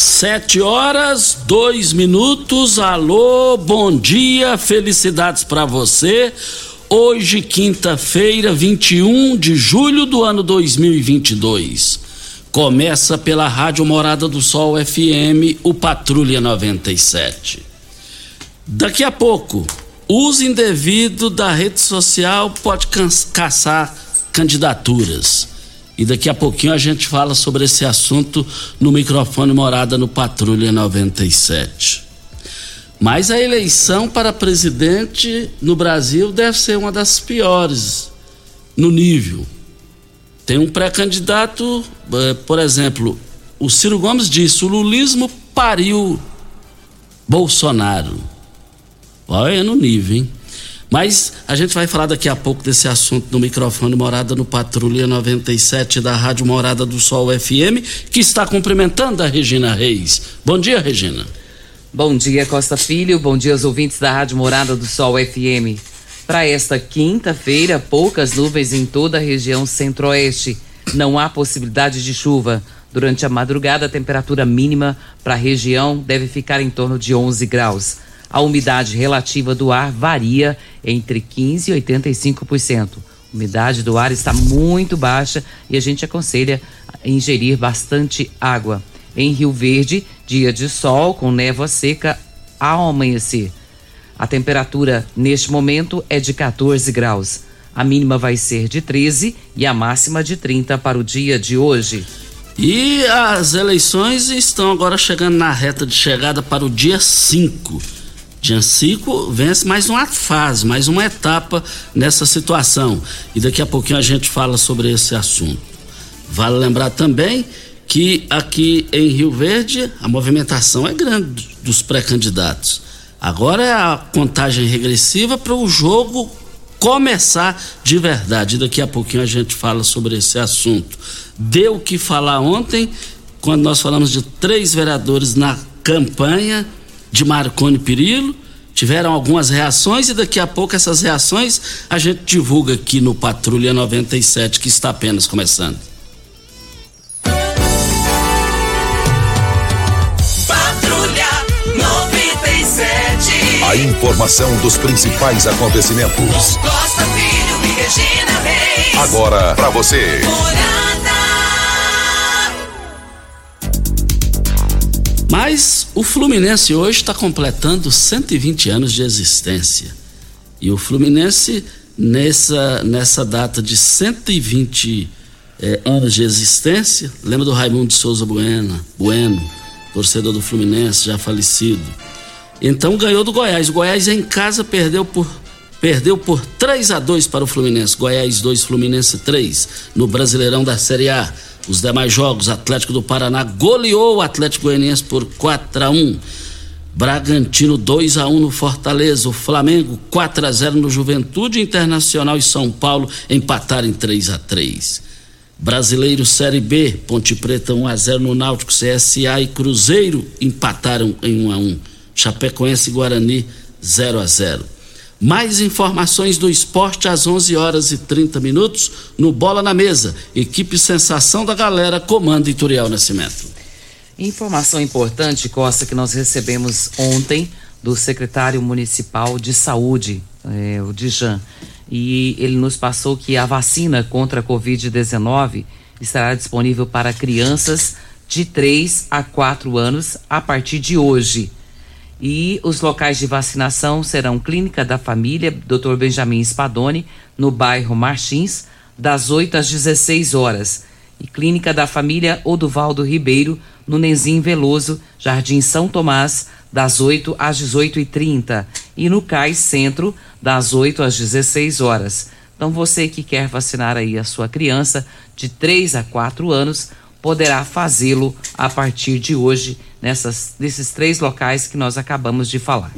Sete 0.00 0.60
horas, 0.60 1.38
dois 1.44 1.92
minutos. 1.92 2.78
Alô, 2.78 3.56
bom 3.56 3.98
dia, 3.98 4.56
felicidades 4.56 5.42
para 5.42 5.64
você. 5.64 6.32
Hoje, 6.88 7.42
quinta-feira, 7.42 8.54
21 8.54 9.36
de 9.36 9.56
julho 9.56 10.06
do 10.06 10.22
ano 10.22 10.44
2022. 10.44 11.98
Começa 12.52 13.18
pela 13.18 13.48
Rádio 13.48 13.84
Morada 13.84 14.28
do 14.28 14.40
Sol 14.40 14.76
FM, 14.76 15.58
o 15.64 15.74
Patrulha 15.74 16.40
97. 16.40 17.60
Daqui 18.64 19.02
a 19.02 19.10
pouco, 19.10 19.66
uso 20.08 20.44
indevido 20.44 21.28
da 21.28 21.50
rede 21.50 21.80
social 21.80 22.54
pode 22.62 22.86
caçar 23.32 23.92
candidaturas. 24.30 25.57
E 25.98 26.04
daqui 26.04 26.28
a 26.28 26.34
pouquinho 26.34 26.72
a 26.72 26.78
gente 26.78 27.08
fala 27.08 27.34
sobre 27.34 27.64
esse 27.64 27.84
assunto 27.84 28.46
no 28.78 28.92
microfone 28.92 29.52
Morada 29.52 29.98
no 29.98 30.06
Patrulha 30.06 30.70
97. 30.70 32.04
Mas 33.00 33.32
a 33.32 33.40
eleição 33.40 34.08
para 34.08 34.32
presidente 34.32 35.50
no 35.60 35.74
Brasil 35.74 36.30
deve 36.30 36.56
ser 36.56 36.78
uma 36.78 36.92
das 36.92 37.18
piores 37.18 38.12
no 38.76 38.92
nível. 38.92 39.44
Tem 40.46 40.56
um 40.56 40.68
pré-candidato, 40.68 41.84
eh, 42.12 42.34
por 42.46 42.60
exemplo, 42.60 43.18
o 43.58 43.68
Ciro 43.68 43.98
Gomes 43.98 44.30
disse: 44.30 44.64
o 44.64 44.68
lulismo 44.68 45.28
pariu 45.52 46.18
Bolsonaro. 47.26 48.18
Olha 49.26 49.64
no 49.64 49.74
nível, 49.74 50.16
hein? 50.16 50.30
Mas 50.90 51.34
a 51.46 51.54
gente 51.54 51.74
vai 51.74 51.86
falar 51.86 52.06
daqui 52.06 52.30
a 52.30 52.36
pouco 52.36 52.62
desse 52.62 52.88
assunto 52.88 53.26
no 53.30 53.38
microfone 53.38 53.94
Morada 53.94 54.34
no 54.34 54.44
Patrulha 54.44 55.06
97 55.06 56.00
da 56.00 56.16
Rádio 56.16 56.46
Morada 56.46 56.86
do 56.86 56.98
Sol 56.98 57.28
FM, 57.38 57.84
que 58.10 58.20
está 58.20 58.46
cumprimentando 58.46 59.22
a 59.22 59.26
Regina 59.26 59.74
Reis. 59.74 60.22
Bom 60.46 60.58
dia, 60.58 60.80
Regina. 60.80 61.26
Bom 61.92 62.16
dia, 62.16 62.46
Costa 62.46 62.74
Filho. 62.74 63.18
Bom 63.18 63.36
dia 63.36 63.52
aos 63.52 63.64
ouvintes 63.64 63.98
da 63.98 64.10
Rádio 64.10 64.38
Morada 64.38 64.74
do 64.74 64.86
Sol 64.86 65.16
FM. 65.18 65.78
Para 66.26 66.46
esta 66.46 66.78
quinta-feira, 66.78 67.78
poucas 67.78 68.32
nuvens 68.32 68.72
em 68.72 68.86
toda 68.86 69.18
a 69.18 69.20
região 69.20 69.66
centro-oeste. 69.66 70.56
Não 70.94 71.18
há 71.18 71.28
possibilidade 71.28 72.02
de 72.02 72.14
chuva. 72.14 72.62
Durante 72.90 73.26
a 73.26 73.28
madrugada, 73.28 73.84
a 73.84 73.90
temperatura 73.90 74.46
mínima 74.46 74.96
para 75.22 75.34
a 75.34 75.36
região 75.36 75.98
deve 75.98 76.26
ficar 76.26 76.62
em 76.62 76.70
torno 76.70 76.98
de 76.98 77.14
11 77.14 77.44
graus 77.44 78.07
a 78.30 78.40
umidade 78.40 78.96
relativa 78.96 79.54
do 79.54 79.72
ar 79.72 79.90
varia 79.90 80.56
entre 80.84 81.20
15% 81.20 81.68
e 81.68 81.80
85%. 81.80 82.88
A 83.32 83.36
umidade 83.36 83.82
do 83.82 83.96
ar 83.96 84.12
está 84.12 84.32
muito 84.32 84.96
baixa 84.96 85.44
e 85.68 85.76
a 85.76 85.80
gente 85.80 86.04
aconselha 86.04 86.60
ingerir 87.04 87.56
bastante 87.56 88.30
água. 88.40 88.82
Em 89.16 89.32
Rio 89.32 89.52
Verde, 89.52 90.06
dia 90.26 90.52
de 90.52 90.68
sol 90.68 91.14
com 91.14 91.30
névoa 91.30 91.68
seca 91.68 92.18
ao 92.60 92.88
amanhecer. 92.88 93.50
A 94.18 94.26
temperatura 94.26 95.06
neste 95.16 95.50
momento 95.50 96.04
é 96.08 96.20
de 96.20 96.34
14 96.34 96.90
graus. 96.92 97.40
A 97.74 97.84
mínima 97.84 98.18
vai 98.18 98.36
ser 98.36 98.68
de 98.68 98.80
13 98.80 99.36
e 99.56 99.64
a 99.64 99.72
máxima 99.72 100.24
de 100.24 100.36
30 100.36 100.76
para 100.78 100.98
o 100.98 101.04
dia 101.04 101.38
de 101.38 101.56
hoje. 101.56 102.04
E 102.58 103.04
as 103.06 103.54
eleições 103.54 104.30
estão 104.30 104.72
agora 104.72 104.98
chegando 104.98 105.36
na 105.36 105.52
reta 105.52 105.86
de 105.86 105.94
chegada 105.94 106.42
para 106.42 106.64
o 106.64 106.70
dia 106.70 106.98
5. 106.98 107.97
Jancico 108.40 109.30
vence 109.30 109.66
mais 109.66 109.88
uma 109.88 110.06
fase, 110.06 110.64
mais 110.64 110.88
uma 110.88 111.04
etapa 111.04 111.62
nessa 111.94 112.24
situação. 112.24 113.02
E 113.34 113.40
daqui 113.40 113.60
a 113.60 113.66
pouquinho 113.66 113.98
a 113.98 114.02
gente 114.02 114.28
fala 114.28 114.56
sobre 114.56 114.90
esse 114.90 115.14
assunto. 115.14 115.58
Vale 116.30 116.56
lembrar 116.56 116.90
também 116.90 117.44
que 117.86 118.26
aqui 118.28 118.86
em 118.92 119.08
Rio 119.08 119.30
Verde 119.30 119.90
a 120.00 120.08
movimentação 120.08 120.86
é 120.86 120.92
grande 120.92 121.48
dos 121.62 121.82
pré-candidatos. 121.82 122.82
Agora 123.20 123.64
é 123.64 123.72
a 123.72 123.96
contagem 124.12 124.66
regressiva 124.66 125.36
para 125.36 125.54
o 125.54 125.68
jogo 125.68 126.30
começar 126.78 127.60
de 127.82 127.98
verdade. 127.98 128.56
E 128.56 128.58
daqui 128.58 128.80
a 128.80 128.86
pouquinho 128.86 129.22
a 129.22 129.26
gente 129.26 129.54
fala 129.54 129.82
sobre 129.82 130.16
esse 130.16 130.38
assunto. 130.38 130.96
Deu 131.36 131.76
o 131.76 131.80
que 131.80 131.98
falar 131.98 132.40
ontem, 132.40 132.88
quando 133.40 133.62
nós 133.62 133.80
falamos 133.80 134.12
de 134.12 134.22
três 134.22 134.74
vereadores 134.74 135.34
na 135.34 135.58
campanha 135.82 136.66
de 137.10 137.24
Marconi 137.24 137.78
Perillo. 137.78 138.34
Tiveram 138.74 139.12
algumas 139.12 139.50
reações 139.50 140.08
e 140.08 140.14
daqui 140.14 140.38
a 140.38 140.46
pouco 140.46 140.76
essas 140.76 141.02
reações 141.02 141.60
a 141.90 141.98
gente 141.98 142.20
divulga 142.24 142.74
aqui 142.74 143.00
no 143.00 143.12
Patrulha 143.12 143.74
97, 143.74 144.60
que 144.60 144.68
está 144.68 144.90
apenas 144.90 145.26
começando. 145.26 145.76
Patrulha 150.46 151.26
97. 151.74 153.64
A 153.68 153.74
informação 153.74 154.56
dos 154.58 154.76
principais 154.76 155.46
acontecimentos. 155.48 156.56
Costa 156.56 157.04
Filho 157.04 157.64
e 157.64 157.72
Regina 157.72 158.38
Reis. 158.44 158.94
Agora 158.96 159.56
para 159.56 159.70
você. 159.70 160.20
Mas 165.30 165.77
o 165.98 166.02
Fluminense 166.04 166.72
hoje 166.76 166.98
está 166.98 167.12
completando 167.12 167.90
120 167.90 168.70
anos 168.70 168.92
de 168.92 169.02
existência. 169.02 169.92
E 170.60 170.70
o 170.70 170.76
Fluminense, 170.76 171.64
nessa, 171.98 172.84
nessa 172.84 173.24
data 173.24 173.60
de 173.60 173.76
120 173.76 175.08
eh, 175.60 175.80
anos 175.84 176.14
de 176.14 176.22
existência, 176.22 177.12
lembra 177.24 177.44
do 177.44 177.50
Raimundo 177.50 177.88
de 177.88 177.94
Souza 177.94 178.24
Bueno, 178.24 178.78
bueno, 178.96 179.42
torcedor 179.92 180.32
do 180.32 180.40
Fluminense, 180.40 181.04
já 181.04 181.18
falecido. 181.18 181.82
Então 182.62 182.96
ganhou 182.96 183.24
do 183.24 183.32
Goiás. 183.32 183.68
O 183.68 183.72
Goiás 183.72 184.06
em 184.06 184.22
casa 184.22 184.62
perdeu 184.62 185.04
por 185.04 185.26
perdeu 185.80 186.16
por 186.16 186.40
3 186.60 186.92
a 186.92 187.00
2 187.00 187.26
para 187.26 187.42
o 187.42 187.46
Fluminense. 187.46 187.96
Goiás 187.96 188.40
2, 188.40 188.62
Fluminense 188.62 189.18
3, 189.18 189.68
no 189.96 190.06
Brasileirão 190.06 190.62
da 190.62 190.78
Série 190.78 191.08
A. 191.08 191.32
Os 191.68 191.82
demais 191.82 192.10
jogos, 192.10 192.48
Atlético 192.48 192.94
do 192.94 193.02
Paraná 193.02 193.44
goleou 193.44 194.16
o 194.16 194.20
Atlético 194.22 194.64
Goianiense 194.64 195.04
por 195.04 195.26
4 195.26 195.84
a 195.84 195.90
1. 195.90 196.18
Bragantino 196.94 197.76
2 197.76 198.16
a 198.16 198.26
1 198.26 198.40
no 198.40 198.50
Fortaleza, 198.50 199.28
o 199.28 199.32
Flamengo 199.32 200.00
4 200.10 200.46
a 200.46 200.50
0 200.50 200.80
no 200.80 200.90
Juventude 200.90 201.60
Internacional 201.60 202.38
e 202.38 202.42
São 202.42 202.70
Paulo 202.70 203.08
empataram 203.28 203.86
em 203.86 203.92
3 203.92 204.30
a 204.30 204.38
3. 204.38 205.02
Brasileiro 205.58 206.24
Série 206.24 206.60
B, 206.60 206.98
Ponte 207.06 207.34
Preta 207.34 207.74
1 207.74 207.86
a 207.86 207.94
0 207.94 208.20
no 208.20 208.34
Náutico, 208.34 208.72
CSA 208.72 209.40
e 209.40 209.46
Cruzeiro 209.46 210.26
empataram 210.40 211.14
em 211.22 211.46
1 211.46 211.52
a 211.52 211.58
1. 211.58 211.78
Chapecoense 212.14 212.90
e 212.90 212.92
Guarani 212.94 213.46
0 213.84 214.20
a 214.20 214.26
0. 214.26 214.64
Mais 215.20 215.58
informações 215.58 216.38
do 216.38 216.48
esporte 216.48 217.08
às 217.08 217.26
11 217.26 217.56
horas 217.56 217.90
e 217.90 217.98
30 217.98 218.38
minutos 218.38 218.92
no 219.18 219.32
Bola 219.32 219.62
na 219.62 219.74
Mesa. 219.74 220.14
Equipe 220.32 220.78
Sensação 220.78 221.44
da 221.44 221.54
Galera, 221.54 221.98
comando 221.98 222.48
Ituriel 222.48 222.88
Nascimento. 222.88 223.48
Informação 224.16 224.80
importante, 224.80 225.48
Costa, 225.48 225.86
que 225.86 225.94
nós 225.94 226.12
recebemos 226.12 226.90
ontem 226.96 227.50
do 227.82 227.96
secretário 227.96 228.62
municipal 228.62 229.40
de 229.40 229.52
saúde, 229.52 230.22
é, 230.44 230.80
o 230.82 230.92
Dijan. 230.92 231.40
E 231.90 232.36
ele 232.38 232.56
nos 232.56 232.76
passou 232.76 233.16
que 233.16 233.36
a 233.36 233.44
vacina 233.44 234.04
contra 234.04 234.38
a 234.38 234.42
Covid-19 234.42 235.64
estará 236.00 236.32
disponível 236.36 236.86
para 236.86 237.12
crianças 237.12 237.96
de 238.28 238.44
3 238.44 239.08
a 239.10 239.24
4 239.24 239.76
anos 239.76 240.16
a 240.30 240.40
partir 240.40 240.78
de 240.78 240.96
hoje. 240.96 241.50
E 242.20 242.58
os 242.64 242.80
locais 242.80 243.18
de 243.18 243.26
vacinação 243.26 244.02
serão 244.02 244.38
Clínica 244.38 244.84
da 244.84 244.98
Família, 244.98 245.50
Dr. 245.50 245.94
Benjamin 245.96 246.42
Spadoni, 246.42 247.06
no 247.36 247.50
bairro 247.50 247.94
Martins, 247.94 248.66
das 248.96 249.30
8 249.30 249.56
às 249.56 249.70
16 249.70 250.34
horas. 250.34 250.84
E 251.20 251.26
Clínica 251.26 251.72
da 251.72 251.86
Família 251.86 252.40
Oduvaldo 252.44 253.04
Ribeiro, 253.04 253.58
no 253.86 253.98
Nenzim 253.98 254.40
Veloso, 254.40 255.00
Jardim 255.18 255.60
São 255.60 255.86
Tomás, 255.86 256.48
das 256.72 257.00
8 257.00 257.36
às 257.38 257.56
18 257.56 257.98
e 257.98 258.04
30 258.04 258.68
E 258.96 259.08
no 259.08 259.22
CAIS 259.22 259.58
Centro, 259.58 260.14
das 260.42 260.74
8 260.74 261.02
às 261.02 261.16
16 261.16 261.80
horas. 261.80 262.30
Então 262.56 262.70
você 262.70 263.06
que 263.06 263.22
quer 263.22 263.46
vacinar 263.46 263.96
aí 263.96 264.18
a 264.18 264.24
sua 264.24 264.48
criança 264.48 265.06
de 265.36 265.48
3 265.48 265.94
a 265.94 266.02
4 266.02 266.50
anos, 266.50 266.90
poderá 267.22 267.64
fazê-lo 267.64 268.34
a 268.54 268.68
partir 268.68 269.20
de 269.20 269.36
hoje 269.36 269.78
nessas, 270.00 270.54
nesses 270.58 270.90
três 270.90 271.20
locais 271.20 271.66
que 271.66 271.76
nós 271.76 271.98
acabamos 271.98 272.48
de 272.48 272.58
falar. 272.58 272.92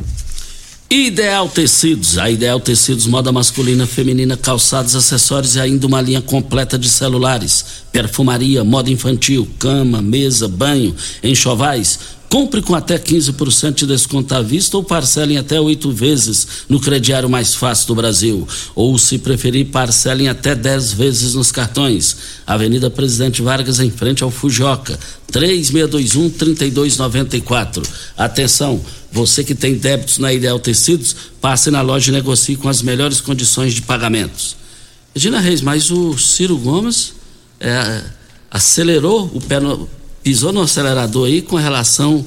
Ideal 0.92 1.48
Tecidos, 1.48 2.18
a 2.18 2.28
Ideal 2.28 2.58
Tecidos, 2.58 3.06
moda 3.06 3.30
masculina, 3.30 3.86
feminina, 3.86 4.36
calçados, 4.36 4.96
acessórios 4.96 5.54
e 5.54 5.60
ainda 5.60 5.86
uma 5.86 6.00
linha 6.00 6.20
completa 6.20 6.76
de 6.76 6.88
celulares, 6.88 7.84
perfumaria, 7.92 8.64
moda 8.64 8.90
infantil, 8.90 9.48
cama, 9.56 10.02
mesa, 10.02 10.48
banho, 10.48 10.92
enxovais. 11.22 12.00
Compre 12.30 12.62
com 12.62 12.74
até 12.76 12.96
15% 12.96 13.74
de 13.74 13.86
desconto 13.86 14.32
à 14.36 14.40
vista 14.40 14.76
ou 14.76 14.84
parcele 14.84 15.34
em 15.34 15.38
até 15.38 15.60
oito 15.60 15.90
vezes 15.90 16.46
no 16.68 16.78
crediário 16.78 17.28
mais 17.28 17.56
fácil 17.56 17.88
do 17.88 17.96
Brasil. 17.96 18.46
Ou, 18.72 18.96
se 18.96 19.18
preferir, 19.18 19.66
parcele 19.66 20.22
em 20.22 20.28
até 20.28 20.54
10 20.54 20.92
vezes 20.92 21.34
nos 21.34 21.50
cartões. 21.50 22.16
Avenida 22.46 22.88
Presidente 22.88 23.42
Vargas, 23.42 23.80
em 23.80 23.90
frente 23.90 24.22
ao 24.22 24.30
Fujoca. 24.30 24.96
3621-3294. 25.32 27.82
Atenção! 28.16 28.80
Você 29.10 29.42
que 29.42 29.56
tem 29.56 29.74
débitos 29.74 30.18
na 30.18 30.32
Ideal 30.32 30.60
Tecidos, 30.60 31.16
passe 31.40 31.68
na 31.68 31.82
loja 31.82 32.12
e 32.12 32.14
negocie 32.14 32.54
com 32.54 32.68
as 32.68 32.80
melhores 32.80 33.20
condições 33.20 33.74
de 33.74 33.82
pagamentos. 33.82 34.54
Regina 35.12 35.40
Reis, 35.40 35.62
mas 35.62 35.90
o 35.90 36.16
Ciro 36.16 36.56
Gomes 36.56 37.12
é, 37.58 38.04
acelerou 38.48 39.28
o 39.34 39.40
pé 39.40 39.58
no, 39.58 39.88
pisou 40.22 40.52
no 40.52 40.62
acelerador 40.62 41.26
aí 41.26 41.42
com 41.42 41.56
relação 41.56 42.24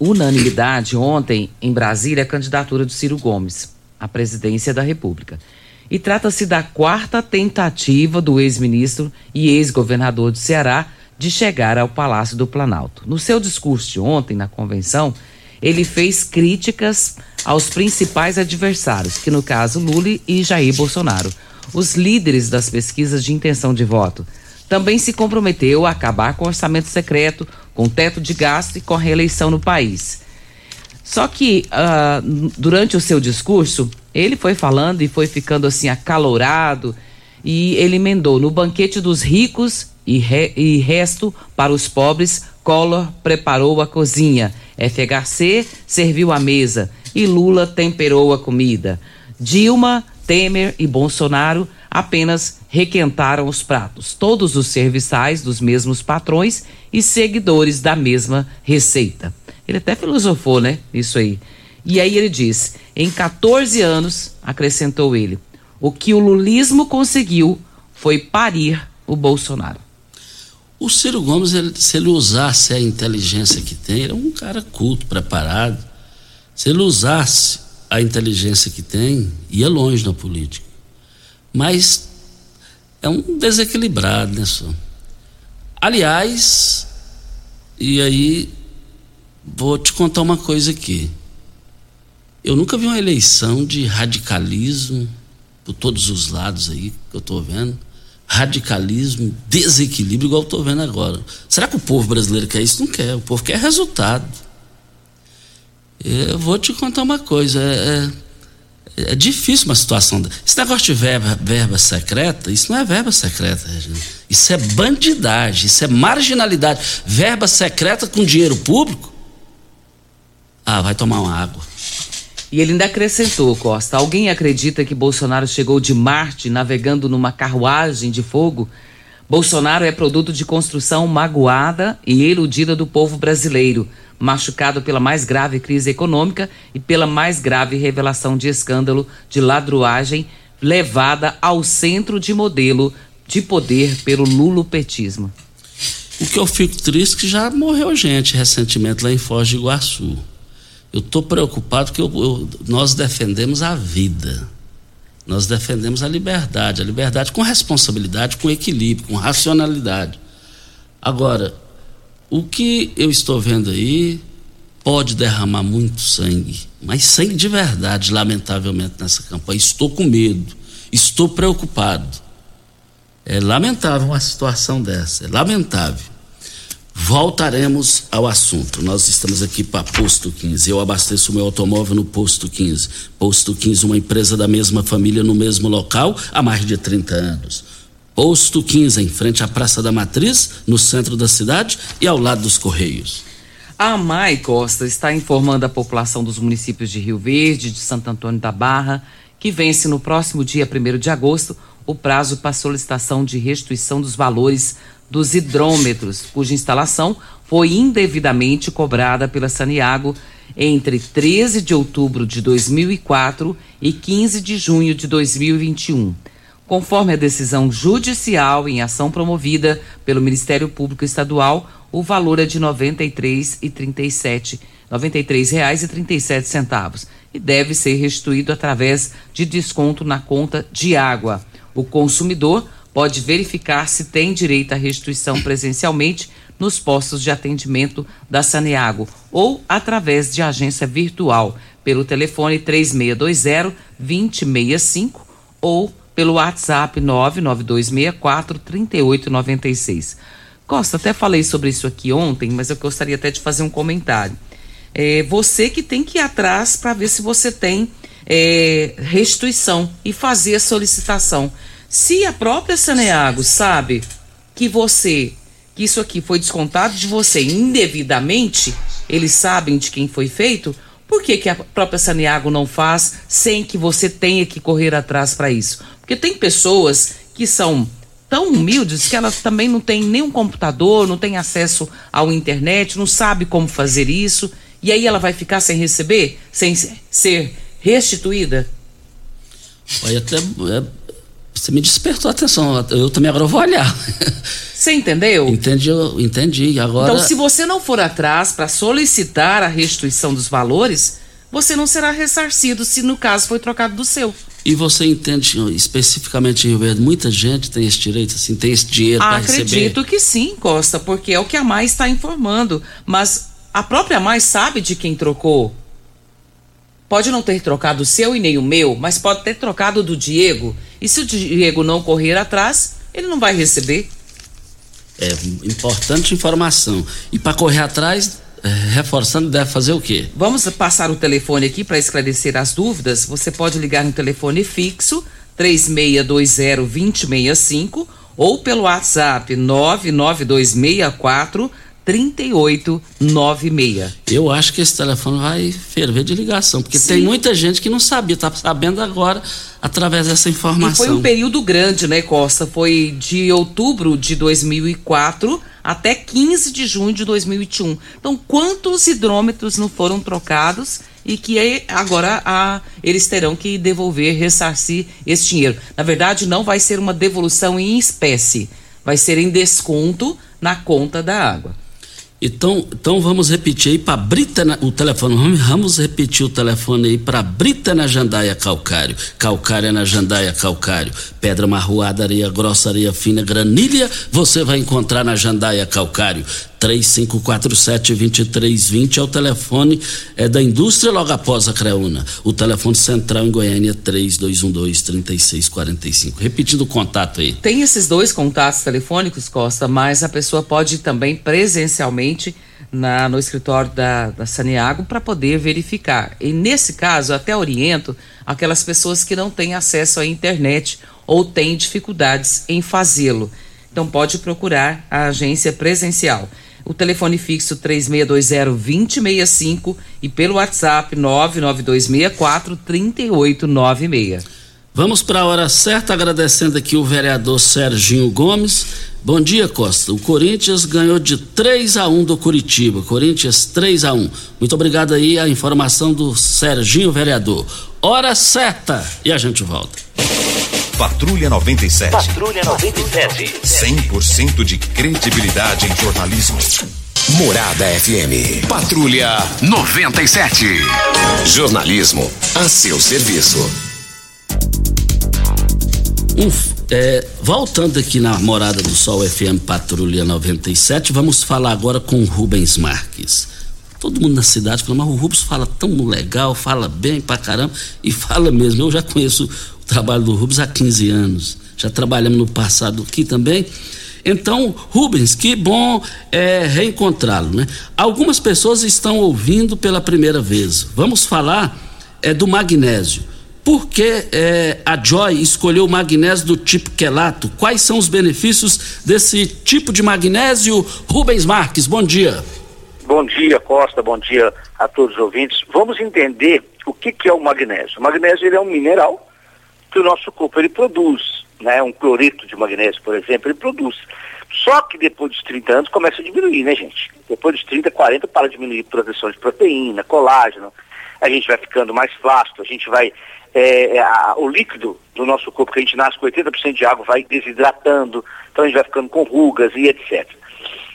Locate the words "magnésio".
482.46-483.24, 485.88-486.46, 490.02-490.86, 497.42-497.98, 498.02-498.46, 502.56-503.02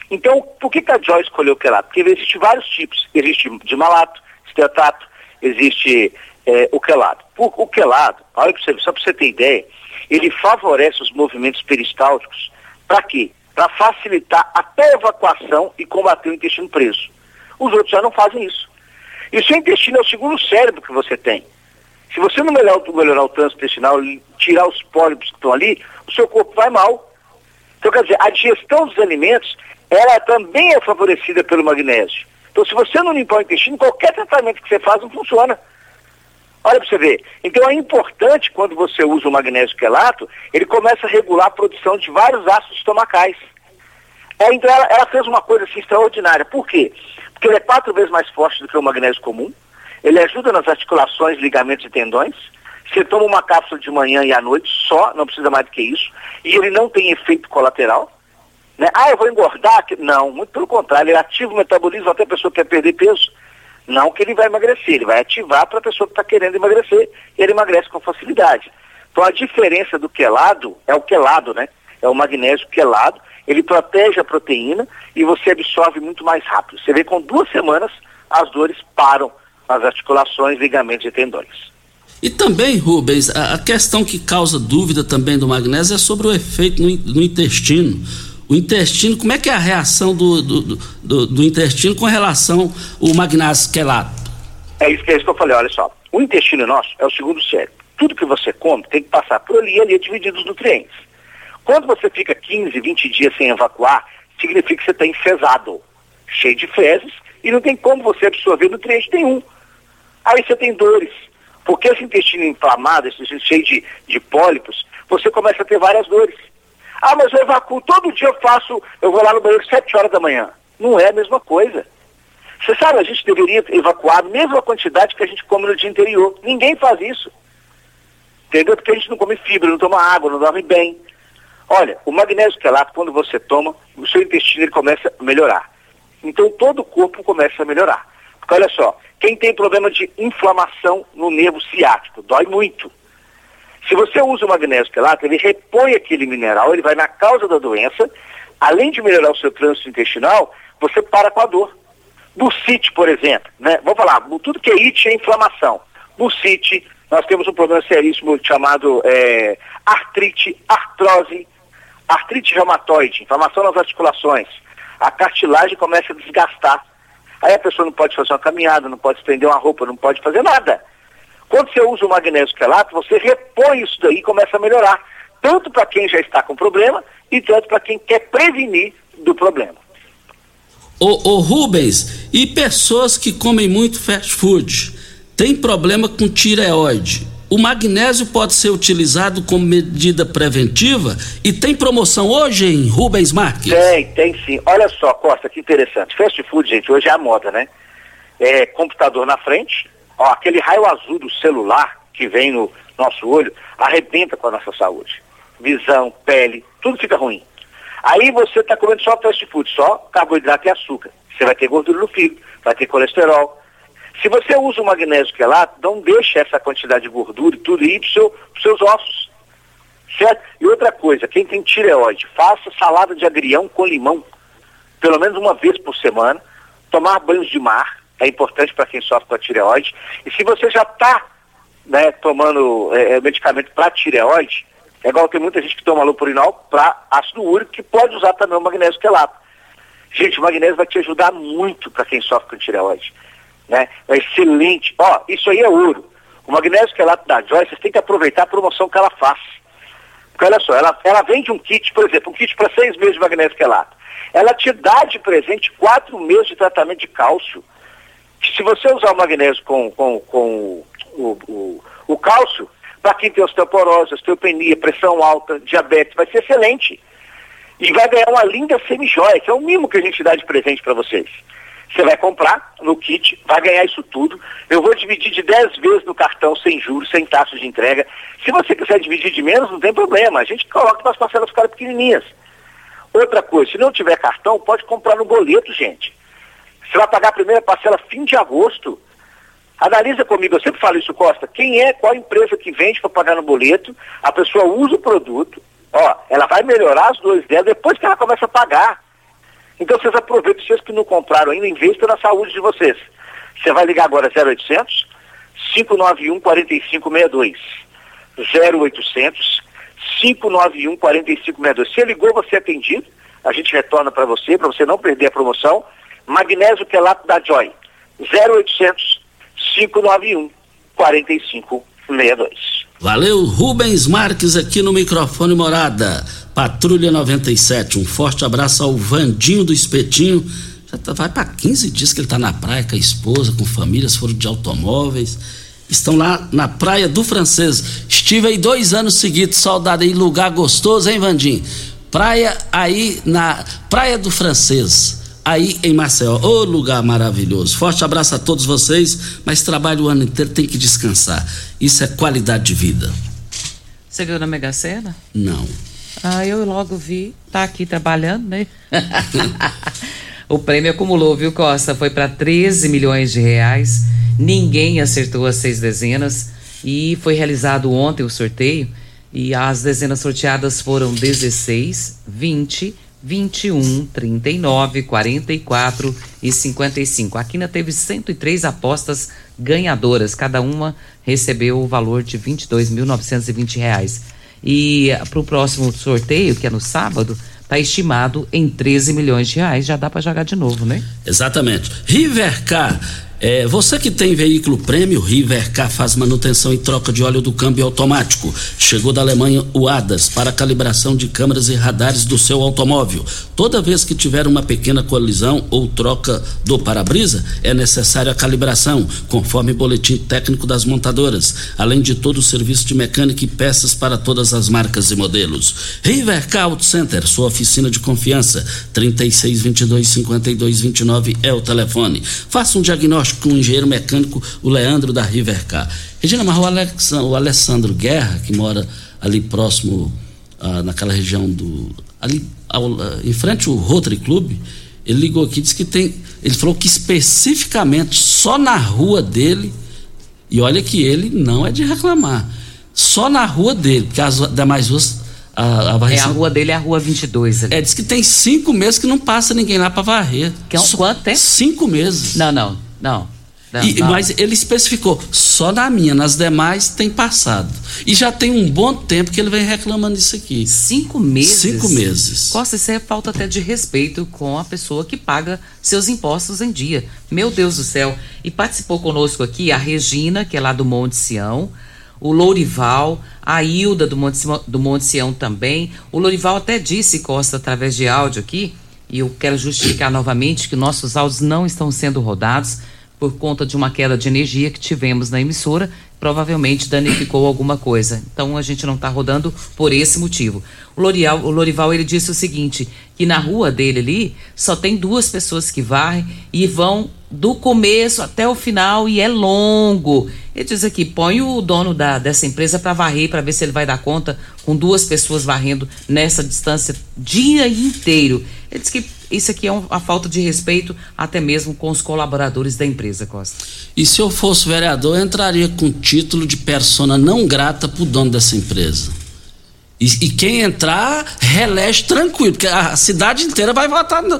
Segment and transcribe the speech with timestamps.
[0.09, 1.87] Então, por que, que a Joy escolheu o quelato?
[1.87, 3.07] Porque existem vários tipos.
[3.13, 5.05] Existe de malato, esteatato,
[5.41, 6.13] existe
[6.45, 7.24] é, o quelato.
[7.35, 9.65] Por, o quelato, olha você, só para você ter ideia,
[10.09, 12.51] ele favorece os movimentos peristálticos.
[12.87, 13.31] Para quê?
[13.53, 17.09] Para facilitar até a evacuação e combater o intestino preso.
[17.59, 18.69] Os outros já não fazem isso.
[19.31, 21.43] E o seu intestino é o segundo cérebro que você tem.
[22.13, 23.97] Se você não melhorar, melhorar o trânsito intestinal,
[24.37, 27.11] tirar os pólipos que estão ali, o seu corpo vai mal.
[27.79, 29.57] Então, quer dizer, a digestão dos alimentos,
[29.89, 32.25] ela também é favorecida pelo magnésio.
[32.51, 35.59] Então, se você não limpar o intestino, qualquer tratamento que você faz não funciona.
[36.67, 37.23] Olha para você ver.
[37.43, 41.95] Então, é importante, quando você usa o magnésio quelato, ele começa a regular a produção
[41.95, 43.37] de vários ácidos estomacais.
[44.39, 46.43] É, então, ela, ela fez uma coisa assim extraordinária.
[46.43, 46.91] Por quê?
[47.33, 49.53] Porque ele é quatro vezes mais forte do que o magnésio comum.
[50.03, 52.33] Ele ajuda nas articulações, ligamentos e tendões.
[52.91, 55.83] Você toma uma cápsula de manhã e à noite só, não precisa mais do que
[55.83, 56.11] isso.
[56.43, 58.11] E ele não tem efeito colateral.
[58.75, 58.89] Né?
[58.91, 59.85] Ah, eu vou engordar?
[59.99, 63.31] Não, muito pelo contrário, ele ativa o metabolismo até a pessoa que quer perder peso.
[63.87, 67.09] Não que ele vai emagrecer, ele vai ativar para a pessoa que está querendo emagrecer
[67.37, 68.71] e ele emagrece com facilidade.
[69.11, 71.69] Então a diferença do quelado é o quelado, né?
[72.01, 76.79] É o magnésio quelado, ele protege a proteína e você absorve muito mais rápido.
[76.79, 77.91] Você vê com duas semanas
[78.29, 79.31] as dores param
[79.69, 81.73] nas articulações, ligamentos e tendões.
[82.21, 86.81] E também, Rubens, a, questão que causa dúvida também do magnésio é sobre o efeito
[86.81, 88.03] no, no intestino.
[88.47, 90.61] O intestino, como é que é a reação do, do,
[91.03, 92.71] do, do intestino com relação
[93.01, 94.11] ao magnésio quelato?
[94.79, 95.91] É isso, é isso que eu falei, olha só.
[96.11, 97.73] O intestino nosso é o segundo cérebro.
[97.97, 100.95] Tudo que você come tem que passar por ali e ali é dividido os nutrientes.
[101.63, 104.05] Quando você fica 15, 20 dias sem evacuar,
[104.39, 105.81] significa que você está enfesado,
[106.27, 109.41] cheio de fezes, e não tem como você absorver nutriente nenhum.
[110.23, 111.11] Aí você tem dores.
[111.63, 116.07] Porque esse intestino inflamado, esse intestino cheio de, de pólipos, você começa a ter várias
[116.07, 116.35] dores.
[117.07, 120.09] Ah, mas eu evacuo, todo dia eu faço, eu vou lá no banheiro 7 horas
[120.09, 120.49] da manhã.
[120.79, 121.85] Não é a mesma coisa.
[122.59, 125.87] Você sabe, a gente deveria evacuar a mesma quantidade que a gente come no dia
[125.87, 126.35] anterior.
[126.41, 127.31] Ninguém faz isso.
[128.47, 128.75] Entendeu?
[128.75, 130.99] Porque a gente não come fibra, não toma água, não dorme bem.
[131.69, 135.71] Olha, o magnésio quelato, quando você toma, o seu intestino ele começa a melhorar.
[136.23, 138.11] Então todo o corpo começa a melhorar.
[138.39, 142.91] Porque olha só, quem tem problema de inflamação no nervo ciático, dói muito.
[143.87, 147.59] Se você usa o magnésio quelato, ele repõe aquele mineral, ele vai na causa da
[147.59, 148.09] doença,
[148.59, 151.75] além de melhorar o seu trânsito intestinal, você para com a dor.
[152.35, 153.79] Bursite, por exemplo, né?
[153.83, 155.79] Vamos falar, tudo que é it é inflamação.
[156.17, 161.47] Bursite, nós temos um problema seríssimo chamado é, artrite, artrose,
[162.07, 164.47] artrite reumatoide, inflamação nas articulações.
[164.99, 166.85] A cartilagem começa a desgastar.
[167.41, 170.21] Aí a pessoa não pode fazer uma caminhada, não pode estender uma roupa, não pode
[170.21, 170.83] fazer nada.
[171.49, 175.01] Quando você usa o magnésio quelato, você repõe isso daí e começa a melhorar.
[175.41, 179.75] Tanto para quem já está com problema e tanto para quem quer prevenir do problema.
[180.99, 184.97] Ô, ô Rubens, e pessoas que comem muito fast food,
[185.35, 187.27] tem problema com tireoide?
[187.49, 193.71] O magnésio pode ser utilizado como medida preventiva e tem promoção hoje em Rubens Marques?
[193.71, 194.59] Tem, tem sim.
[194.65, 196.15] Olha só, Costa, que interessante.
[196.15, 197.67] Fast food, gente, hoje é a moda, né?
[198.39, 203.53] É computador na frente, ó, aquele raio azul do celular que vem no nosso olho
[203.77, 205.21] arrebenta com a nossa saúde.
[205.59, 207.43] Visão, pele, tudo fica ruim.
[208.03, 211.11] Aí você está comendo só fast food, só carboidrato e açúcar.
[211.35, 213.61] Você vai ter gordura no fígado, vai ter colesterol,
[214.21, 217.99] se você usa o magnésio quelato, não deixe essa quantidade de gordura e tudo ir
[217.99, 219.29] para seu, os seus ossos.
[220.17, 220.41] Certo?
[220.61, 224.23] E outra coisa, quem tem tireoide, faça salada de agrião com limão,
[224.99, 226.41] pelo menos uma vez por semana.
[226.89, 229.93] Tomar banhos de mar é importante para quem sofre com a tireoide.
[230.25, 231.25] E se você já está
[231.85, 234.65] né, tomando é, é medicamento para tireoide,
[235.03, 238.57] é igual tem muita gente que toma lopurinol para ácido úrico, que pode usar também
[238.57, 239.35] o magnésio quelato.
[240.11, 243.13] Gente, o magnésio vai te ajudar muito para quem sofre com tireoide
[243.67, 243.87] né?
[244.07, 244.93] É excelente.
[244.97, 246.09] Ó, isso aí é ouro.
[246.45, 249.39] O magnésio quelato da Joyce, vocês têm que aproveitar a promoção que ela faz.
[250.31, 253.13] Porque olha só, ela, ela vende um kit, por exemplo, um kit para seis meses
[253.13, 253.95] de magnésio quelato.
[254.33, 257.63] Ela te dá de presente quatro meses de tratamento de cálcio.
[258.53, 262.69] Se você usar o magnésio com, com, com o, o, o cálcio,
[263.01, 266.99] para quem tem osteoporose, osteopenia, pressão alta, diabetes, vai ser excelente.
[267.79, 270.45] E vai ganhar uma linda semijóia, que é o mimo que a gente dá de
[270.45, 271.29] presente para vocês.
[271.93, 274.39] Você vai comprar no kit, vai ganhar isso tudo.
[274.69, 278.05] Eu vou dividir de 10 vezes no cartão, sem juros, sem taxa de entrega.
[278.43, 280.39] Se você quiser dividir de menos, não tem problema.
[280.39, 282.23] A gente coloca para as parcelas ficarem pequenininhas.
[283.13, 286.13] Outra coisa, se não tiver cartão, pode comprar no boleto, gente.
[286.89, 288.99] Você vai pagar a primeira parcela fim de agosto.
[289.79, 293.35] Analisa comigo, eu sempre falo isso, Costa, quem é, qual empresa que vende para pagar
[293.35, 297.97] no boleto, a pessoa usa o produto, ó, ela vai melhorar as dores dela depois
[297.97, 299.03] que ela começa a pagar.
[299.79, 302.97] Então vocês aproveitam, vocês que não compraram ainda, investam na saúde de vocês.
[303.61, 305.07] Você vai ligar agora 0800
[305.73, 307.57] 591 4562.
[308.37, 309.63] 0800
[310.21, 311.93] 591 4562.
[311.93, 313.05] Se ligou, você é atendido,
[313.43, 315.83] a gente retorna para você, para você não perder a promoção.
[316.27, 317.71] Magnésio quelato da Joy.
[318.19, 319.21] 0800
[319.75, 320.49] 591
[320.95, 322.85] 4562.
[322.99, 326.25] Valeu, Rubens Marques aqui no microfone Morada.
[326.53, 327.99] Patrulha 97.
[327.99, 330.45] Um forte abraço ao Vandinho do Espetinho.
[330.89, 333.65] Já tá, vai para 15 dias que ele tá na praia com a esposa, com
[333.65, 335.37] famílias, foram de automóveis.
[335.89, 338.05] Estão lá na Praia do Francês.
[338.09, 341.61] Estive aí dois anos seguidos, saudade aí, lugar gostoso, hein, Vandinho?
[342.09, 346.39] Praia aí na Praia do Francês aí em Maceió.
[346.41, 347.77] Ô lugar maravilhoso.
[347.77, 351.47] Forte abraço a todos vocês, mas trabalho o ano inteiro, tem que descansar.
[351.79, 353.13] Isso é qualidade de vida.
[354.09, 355.15] Você ganhou na Mega Sena?
[355.33, 355.67] Não.
[356.23, 357.35] Ah, eu logo vi.
[357.51, 358.65] Tá aqui trabalhando, né?
[360.49, 361.93] o prêmio acumulou, viu, Costa?
[361.93, 364.05] Foi para 13 milhões de reais.
[364.39, 366.49] Ninguém acertou as seis dezenas.
[366.83, 368.89] E foi realizado ontem o sorteio.
[369.33, 377.37] E as dezenas sorteadas foram 16, 20, 21, 39, 44 e 55.
[377.37, 384.21] A Quina teve 103 apostas ganhadoras, cada uma recebeu o valor de 22.920 reais.
[384.63, 389.57] E para o próximo sorteio, que é no sábado, está estimado em 13 milhões de
[389.57, 389.85] reais.
[389.85, 391.03] Já dá para jogar de novo, né?
[391.25, 391.91] Exatamente.
[392.05, 392.99] Rivercar
[393.39, 397.83] é, você que tem veículo prêmio, Rivercar faz manutenção e troca de óleo do câmbio
[397.83, 398.53] automático.
[398.79, 403.25] Chegou da Alemanha o ADAS para calibração de câmeras e radares do seu automóvel.
[403.55, 409.05] Toda vez que tiver uma pequena colisão ou troca do para-brisa, é necessária a calibração,
[409.27, 414.17] conforme boletim técnico das montadoras, além de todo o serviço de mecânica e peças para
[414.17, 415.75] todas as marcas e modelos.
[416.01, 422.23] Rivercar Auto Center, sua oficina de confiança, 3622 5229 é o telefone.
[422.49, 425.89] Faça um diagnóstico com o engenheiro mecânico, o Leandro da Rivercar.
[426.19, 428.87] Regina, mas o Alexandre, o Alessandro Guerra, que mora
[429.21, 430.11] ali próximo,
[430.59, 431.89] ah, naquela região do.
[432.21, 434.51] ali ao, ah, em frente ao Rotary Club,
[435.05, 436.15] ele ligou aqui e disse que tem.
[436.43, 439.73] Ele falou que especificamente só na rua dele,
[440.49, 442.47] e olha que ele não é de reclamar,
[442.93, 446.27] só na rua dele, porque as demais ruas a, a varrição.
[446.27, 447.63] É, a rua dele é a rua 22.
[447.63, 447.75] Ali.
[447.75, 450.51] É, diz que tem cinco meses que não passa ninguém lá para varrer.
[450.67, 451.37] Que é um, quanto tempo?
[451.37, 452.35] Cinco meses.
[452.35, 452.84] Não, não.
[453.05, 453.27] Não.
[453.71, 454.09] Não, e, não.
[454.09, 457.71] Mas ele especificou, só na minha, nas demais tem passado.
[458.05, 460.65] E já tem um bom tempo que ele vem reclamando disso aqui.
[460.65, 461.51] Cinco meses?
[461.51, 462.49] Cinco meses.
[462.49, 466.71] Costa, isso é falta até de respeito com a pessoa que paga seus impostos em
[466.71, 467.05] dia.
[467.29, 468.17] Meu Deus do céu.
[468.43, 471.69] E participou conosco aqui a Regina, que é lá do Monte Sião,
[472.19, 475.91] o Lourival, a Hilda do Monte, do Monte Sião também.
[476.11, 478.73] O Lourival até disse, Costa, através de áudio aqui,
[479.09, 482.79] e eu quero justificar novamente que nossos áudios não estão sendo rodados
[483.19, 488.21] por conta de uma queda de energia que tivemos na emissora, provavelmente danificou alguma coisa.
[488.33, 490.63] Então a gente não está rodando por esse motivo.
[490.95, 495.29] O, o Lorival ele disse o seguinte, que na rua dele ali só tem duas
[495.29, 500.29] pessoas que varrem e vão do começo até o final e é longo.
[500.55, 503.71] Ele diz aqui, põe o dono da, dessa empresa para varrer, para ver se ele
[503.71, 508.43] vai dar conta com duas pessoas varrendo nessa distância dia inteiro.
[508.71, 509.01] Ele diz que
[509.31, 513.63] isso aqui é uma falta de respeito até mesmo com os colaboradores da empresa, Costa.
[513.95, 518.05] E se eu fosse vereador, eu entraria com título de persona não grata para o
[518.05, 519.11] dono dessa empresa.
[519.99, 524.37] E, e, quem entrar, relege tranquilo, porque a cidade inteira vai votar, no,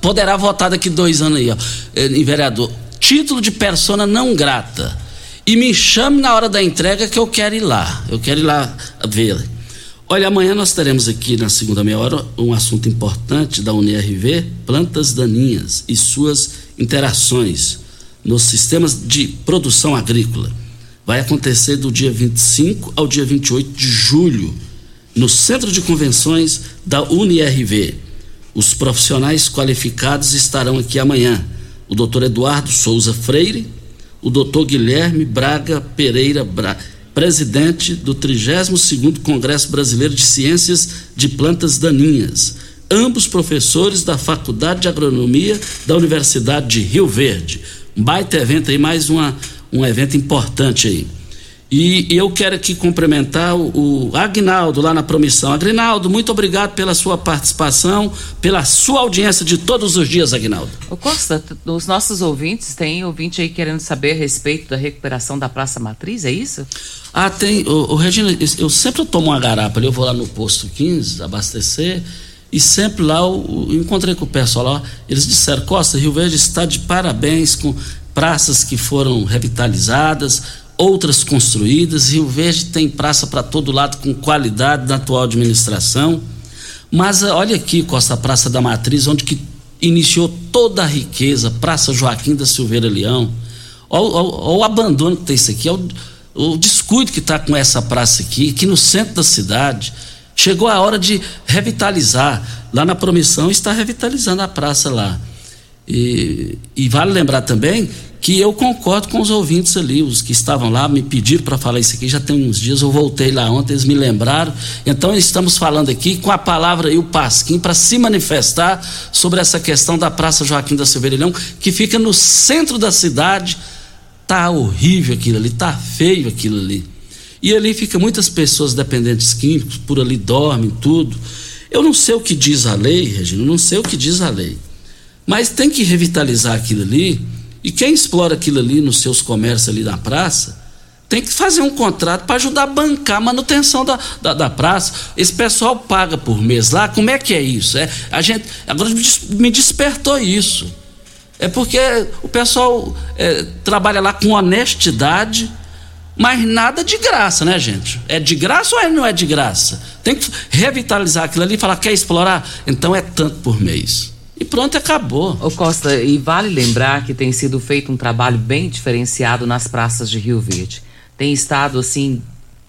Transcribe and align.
poderá 0.00 0.36
votar 0.36 0.68
daqui 0.68 0.90
dois 0.90 1.22
anos 1.22 1.38
aí, 1.38 1.50
ó, 1.50 1.56
eh, 1.96 2.06
em 2.06 2.22
vereador. 2.22 2.70
Título 2.98 3.40
de 3.40 3.50
persona 3.50 4.06
não 4.06 4.34
grata. 4.34 4.96
E 5.46 5.56
me 5.56 5.72
chame 5.72 6.20
na 6.20 6.34
hora 6.34 6.48
da 6.48 6.62
entrega 6.62 7.08
que 7.08 7.18
eu 7.18 7.26
quero 7.26 7.54
ir 7.54 7.60
lá. 7.60 8.04
Eu 8.10 8.20
quero 8.20 8.40
ir 8.40 8.42
lá 8.42 8.72
ver. 9.08 9.42
Olha, 10.12 10.26
amanhã 10.26 10.56
nós 10.56 10.72
teremos 10.72 11.06
aqui 11.06 11.36
na 11.36 11.48
segunda 11.48 11.84
meia 11.84 11.96
hora 11.96 12.26
um 12.36 12.52
assunto 12.52 12.88
importante 12.88 13.62
da 13.62 13.72
UNIRV, 13.72 14.44
plantas 14.66 15.12
daninhas 15.12 15.84
e 15.86 15.94
suas 15.94 16.50
interações 16.76 17.78
nos 18.24 18.42
sistemas 18.42 19.06
de 19.06 19.28
produção 19.28 19.94
agrícola. 19.94 20.50
Vai 21.06 21.20
acontecer 21.20 21.76
do 21.76 21.92
dia 21.92 22.10
25 22.10 22.92
ao 22.96 23.06
dia 23.06 23.24
28 23.24 23.70
de 23.70 23.86
julho, 23.86 24.52
no 25.14 25.28
Centro 25.28 25.70
de 25.70 25.80
Convenções 25.80 26.62
da 26.84 27.08
UNIRV. 27.08 27.94
Os 28.52 28.74
profissionais 28.74 29.48
qualificados 29.48 30.34
estarão 30.34 30.76
aqui 30.76 30.98
amanhã. 30.98 31.46
O 31.88 31.94
doutor 31.94 32.24
Eduardo 32.24 32.72
Souza 32.72 33.14
Freire, 33.14 33.64
o 34.20 34.28
doutor 34.28 34.66
Guilherme 34.66 35.24
Braga 35.24 35.80
Pereira 35.80 36.42
Braga 36.42 36.99
presidente 37.14 37.94
do 37.94 38.14
32º 38.14 39.20
Congresso 39.20 39.70
Brasileiro 39.70 40.14
de 40.14 40.22
Ciências 40.22 40.88
de 41.16 41.28
Plantas 41.28 41.78
Daninhas, 41.78 42.56
ambos 42.90 43.26
professores 43.26 44.02
da 44.02 44.16
Faculdade 44.18 44.80
de 44.80 44.88
Agronomia 44.88 45.58
da 45.86 45.96
Universidade 45.96 46.68
de 46.68 46.80
Rio 46.80 47.06
Verde. 47.06 47.60
Um 47.96 48.02
baita 48.02 48.36
evento 48.36 48.70
aí, 48.70 48.78
mais 48.78 49.10
uma, 49.10 49.36
um 49.72 49.84
evento 49.84 50.16
importante 50.16 50.88
aí. 50.88 51.06
E 51.70 52.08
eu 52.10 52.28
quero 52.32 52.56
aqui 52.56 52.74
cumprimentar 52.74 53.54
o, 53.54 54.08
o 54.10 54.16
Agnaldo 54.16 54.80
lá 54.80 54.92
na 54.92 55.04
Promissão. 55.04 55.52
Agnaldo, 55.52 56.10
muito 56.10 56.32
obrigado 56.32 56.72
pela 56.74 56.94
sua 56.94 57.16
participação, 57.16 58.12
pela 58.40 58.64
sua 58.64 59.00
audiência 59.00 59.44
de 59.44 59.56
todos 59.56 59.96
os 59.96 60.08
dias, 60.08 60.34
Agnaldo. 60.34 60.68
O 60.90 60.96
Costa, 60.96 61.42
os 61.64 61.86
nossos 61.86 62.22
ouvintes, 62.22 62.74
tem 62.74 63.04
ouvinte 63.04 63.40
aí 63.40 63.48
querendo 63.48 63.78
saber 63.78 64.12
a 64.12 64.14
respeito 64.16 64.70
da 64.70 64.76
recuperação 64.76 65.38
da 65.38 65.48
Praça 65.48 65.78
Matriz, 65.78 66.24
é 66.24 66.32
isso? 66.32 66.66
Ah, 67.14 67.30
tem. 67.30 67.62
O, 67.68 67.92
o 67.92 67.94
Regina, 67.94 68.36
eu 68.58 68.68
sempre 68.68 69.04
tomo 69.04 69.28
uma 69.28 69.38
garapa 69.38 69.78
ali, 69.78 69.86
eu 69.86 69.92
vou 69.92 70.04
lá 70.04 70.12
no 70.12 70.26
posto 70.26 70.66
15 70.66 71.22
abastecer. 71.22 72.02
E 72.52 72.58
sempre 72.58 73.04
lá 73.04 73.18
eu, 73.18 73.68
eu 73.70 73.80
encontrei 73.80 74.12
com 74.16 74.24
o 74.24 74.28
pessoal 74.28 74.64
lá, 74.64 74.82
eles 75.08 75.24
disseram, 75.24 75.64
Costa, 75.64 75.96
Rio 75.96 76.10
Verde 76.12 76.34
está 76.34 76.66
de 76.66 76.80
parabéns 76.80 77.54
com 77.54 77.72
praças 78.12 78.64
que 78.64 78.76
foram 78.76 79.24
revitalizadas, 79.24 80.42
outras 80.80 81.22
construídas. 81.22 82.10
Rio 82.10 82.26
Verde 82.26 82.66
tem 82.66 82.88
praça 82.88 83.26
para 83.26 83.42
todo 83.42 83.70
lado 83.70 83.98
com 83.98 84.14
qualidade 84.14 84.86
da 84.86 84.96
atual 84.96 85.24
administração. 85.24 86.22
Mas 86.90 87.22
eh, 87.22 87.30
olha 87.30 87.54
aqui, 87.54 87.82
Costa 87.82 88.16
Praça 88.16 88.48
da 88.48 88.62
Matriz, 88.62 89.06
onde 89.06 89.22
que 89.22 89.38
iniciou 89.80 90.34
toda 90.50 90.82
a 90.82 90.86
riqueza, 90.86 91.50
Praça 91.50 91.92
Joaquim 91.92 92.34
da 92.34 92.46
Silveira 92.46 92.88
Leão. 92.88 93.30
Olha 93.90 94.04
o 94.04 94.64
abandono 94.64 95.16
que 95.16 95.24
tem 95.24 95.36
isso 95.36 95.50
aqui, 95.50 95.68
olha 95.68 95.84
o, 96.34 96.52
o 96.52 96.56
descuido 96.56 97.12
que 97.12 97.18
está 97.18 97.38
com 97.38 97.54
essa 97.54 97.82
praça 97.82 98.22
aqui, 98.22 98.50
aqui 98.50 98.64
no 98.64 98.76
centro 98.76 99.14
da 99.14 99.22
cidade. 99.22 99.92
Chegou 100.34 100.66
a 100.66 100.80
hora 100.80 100.98
de 100.98 101.20
revitalizar. 101.44 102.42
Lá 102.72 102.86
na 102.86 102.94
Promissão 102.94 103.50
está 103.50 103.72
revitalizando 103.72 104.40
a 104.40 104.48
praça 104.48 104.88
lá. 104.88 105.20
E, 105.86 106.56
e 106.74 106.88
vale 106.88 107.12
lembrar 107.12 107.42
também 107.42 107.90
que 108.20 108.38
eu 108.38 108.52
concordo 108.52 109.08
com 109.08 109.20
os 109.20 109.30
ouvintes 109.30 109.76
ali, 109.76 110.02
os 110.02 110.20
que 110.20 110.32
estavam 110.32 110.68
lá, 110.68 110.86
me 110.86 111.02
pediram 111.02 111.42
para 111.42 111.56
falar 111.56 111.80
isso 111.80 111.94
aqui, 111.94 112.06
já 112.06 112.20
tem 112.20 112.48
uns 112.48 112.58
dias, 112.58 112.82
eu 112.82 112.92
voltei 112.92 113.30
lá 113.30 113.50
ontem, 113.50 113.72
eles 113.72 113.84
me 113.84 113.94
lembraram. 113.94 114.52
Então 114.84 115.16
estamos 115.16 115.56
falando 115.56 115.88
aqui 115.88 116.18
com 116.18 116.30
a 116.30 116.36
palavra 116.36 116.92
e 116.92 116.98
o 116.98 117.02
Pasquim 117.02 117.58
para 117.58 117.72
se 117.72 117.96
manifestar 117.98 118.80
sobre 119.10 119.40
essa 119.40 119.58
questão 119.58 119.96
da 119.96 120.10
Praça 120.10 120.44
Joaquim 120.44 120.76
da 120.76 120.84
Silveira 120.84 121.16
que 121.58 121.72
fica 121.72 121.98
no 121.98 122.12
centro 122.12 122.78
da 122.78 122.92
cidade. 122.92 123.56
Tá 124.26 124.50
horrível 124.50 125.14
aquilo 125.14 125.38
ali, 125.38 125.50
tá 125.50 125.72
feio 125.72 126.28
aquilo 126.28 126.58
ali. 126.58 126.84
E 127.42 127.54
ali 127.54 127.72
fica 127.72 127.98
muitas 127.98 128.28
pessoas 128.28 128.74
dependentes 128.74 129.32
químicos, 129.32 129.78
por 129.78 129.98
ali 129.98 130.18
dormem, 130.18 130.70
tudo. 130.70 131.16
Eu 131.70 131.82
não 131.82 131.94
sei 131.94 132.14
o 132.14 132.20
que 132.20 132.34
diz 132.34 132.66
a 132.66 132.74
lei, 132.74 133.04
Regina, 133.04 133.44
não 133.44 133.56
sei 133.56 133.78
o 133.78 133.82
que 133.82 133.96
diz 133.96 134.20
a 134.20 134.28
lei. 134.28 134.58
Mas 135.26 135.48
tem 135.48 135.70
que 135.70 135.82
revitalizar 135.82 136.54
aquilo 136.54 136.82
ali 136.82 137.20
e 137.62 137.70
quem 137.70 137.92
explora 137.92 138.34
aquilo 138.34 138.58
ali 138.58 138.80
nos 138.80 139.00
seus 139.00 139.20
comércios 139.20 139.68
ali 139.68 139.82
na 139.82 139.98
praça, 139.98 140.58
tem 141.10 141.20
que 141.20 141.32
fazer 141.32 141.60
um 141.60 141.70
contrato 141.70 142.24
para 142.24 142.36
ajudar 142.36 142.62
a 142.62 142.66
bancar 142.66 143.16
a 143.16 143.20
manutenção 143.20 143.84
da, 143.84 143.98
da, 144.22 144.32
da, 144.32 144.48
praça. 144.48 144.92
Esse 145.16 145.32
pessoal 145.32 145.74
paga 145.74 146.16
por 146.16 146.40
mês 146.40 146.70
lá, 146.70 146.88
como 146.88 147.10
é 147.10 147.18
que 147.18 147.34
é 147.34 147.40
isso? 147.42 147.76
É, 147.76 147.90
a 148.12 148.22
gente, 148.22 148.44
agora 148.66 148.88
me 149.30 149.50
despertou 149.50 150.18
isso. 150.18 150.72
É 151.36 151.48
porque 151.48 151.78
o 152.22 152.28
pessoal 152.28 152.96
é, 153.18 153.44
trabalha 153.64 154.00
lá 154.00 154.12
com 154.12 154.28
honestidade, 154.28 155.50
mas 156.16 156.44
nada 156.46 156.84
de 156.84 156.96
graça, 156.98 157.44
né, 157.44 157.58
gente? 157.58 158.00
É 158.06 158.20
de 158.20 158.36
graça 158.36 158.76
ou 158.76 158.80
é, 158.80 158.88
não 158.88 159.04
é 159.04 159.12
de 159.12 159.26
graça? 159.26 159.82
Tem 160.04 160.14
que 160.14 160.30
revitalizar 160.48 161.24
aquilo 161.24 161.42
ali 161.42 161.54
e 161.54 161.58
falar, 161.58 161.76
quer 161.76 161.92
explorar? 161.92 162.48
Então 162.66 162.94
é 162.94 163.02
tanto 163.02 163.36
por 163.36 163.60
mês. 163.60 164.12
E 164.40 164.44
pronto, 164.46 164.78
acabou. 164.78 165.36
Ô 165.38 165.50
Costa, 165.50 165.94
e 166.02 166.16
vale 166.16 166.48
lembrar 166.48 167.04
que 167.04 167.12
tem 167.12 167.30
sido 167.30 167.60
feito 167.60 167.92
um 167.92 167.96
trabalho 167.96 168.38
bem 168.38 168.70
diferenciado 168.70 169.46
nas 169.46 169.68
praças 169.68 170.08
de 170.08 170.18
Rio 170.18 170.40
Verde. 170.40 170.82
Tem 171.14 171.30
estado 171.30 171.78
assim, 171.78 172.22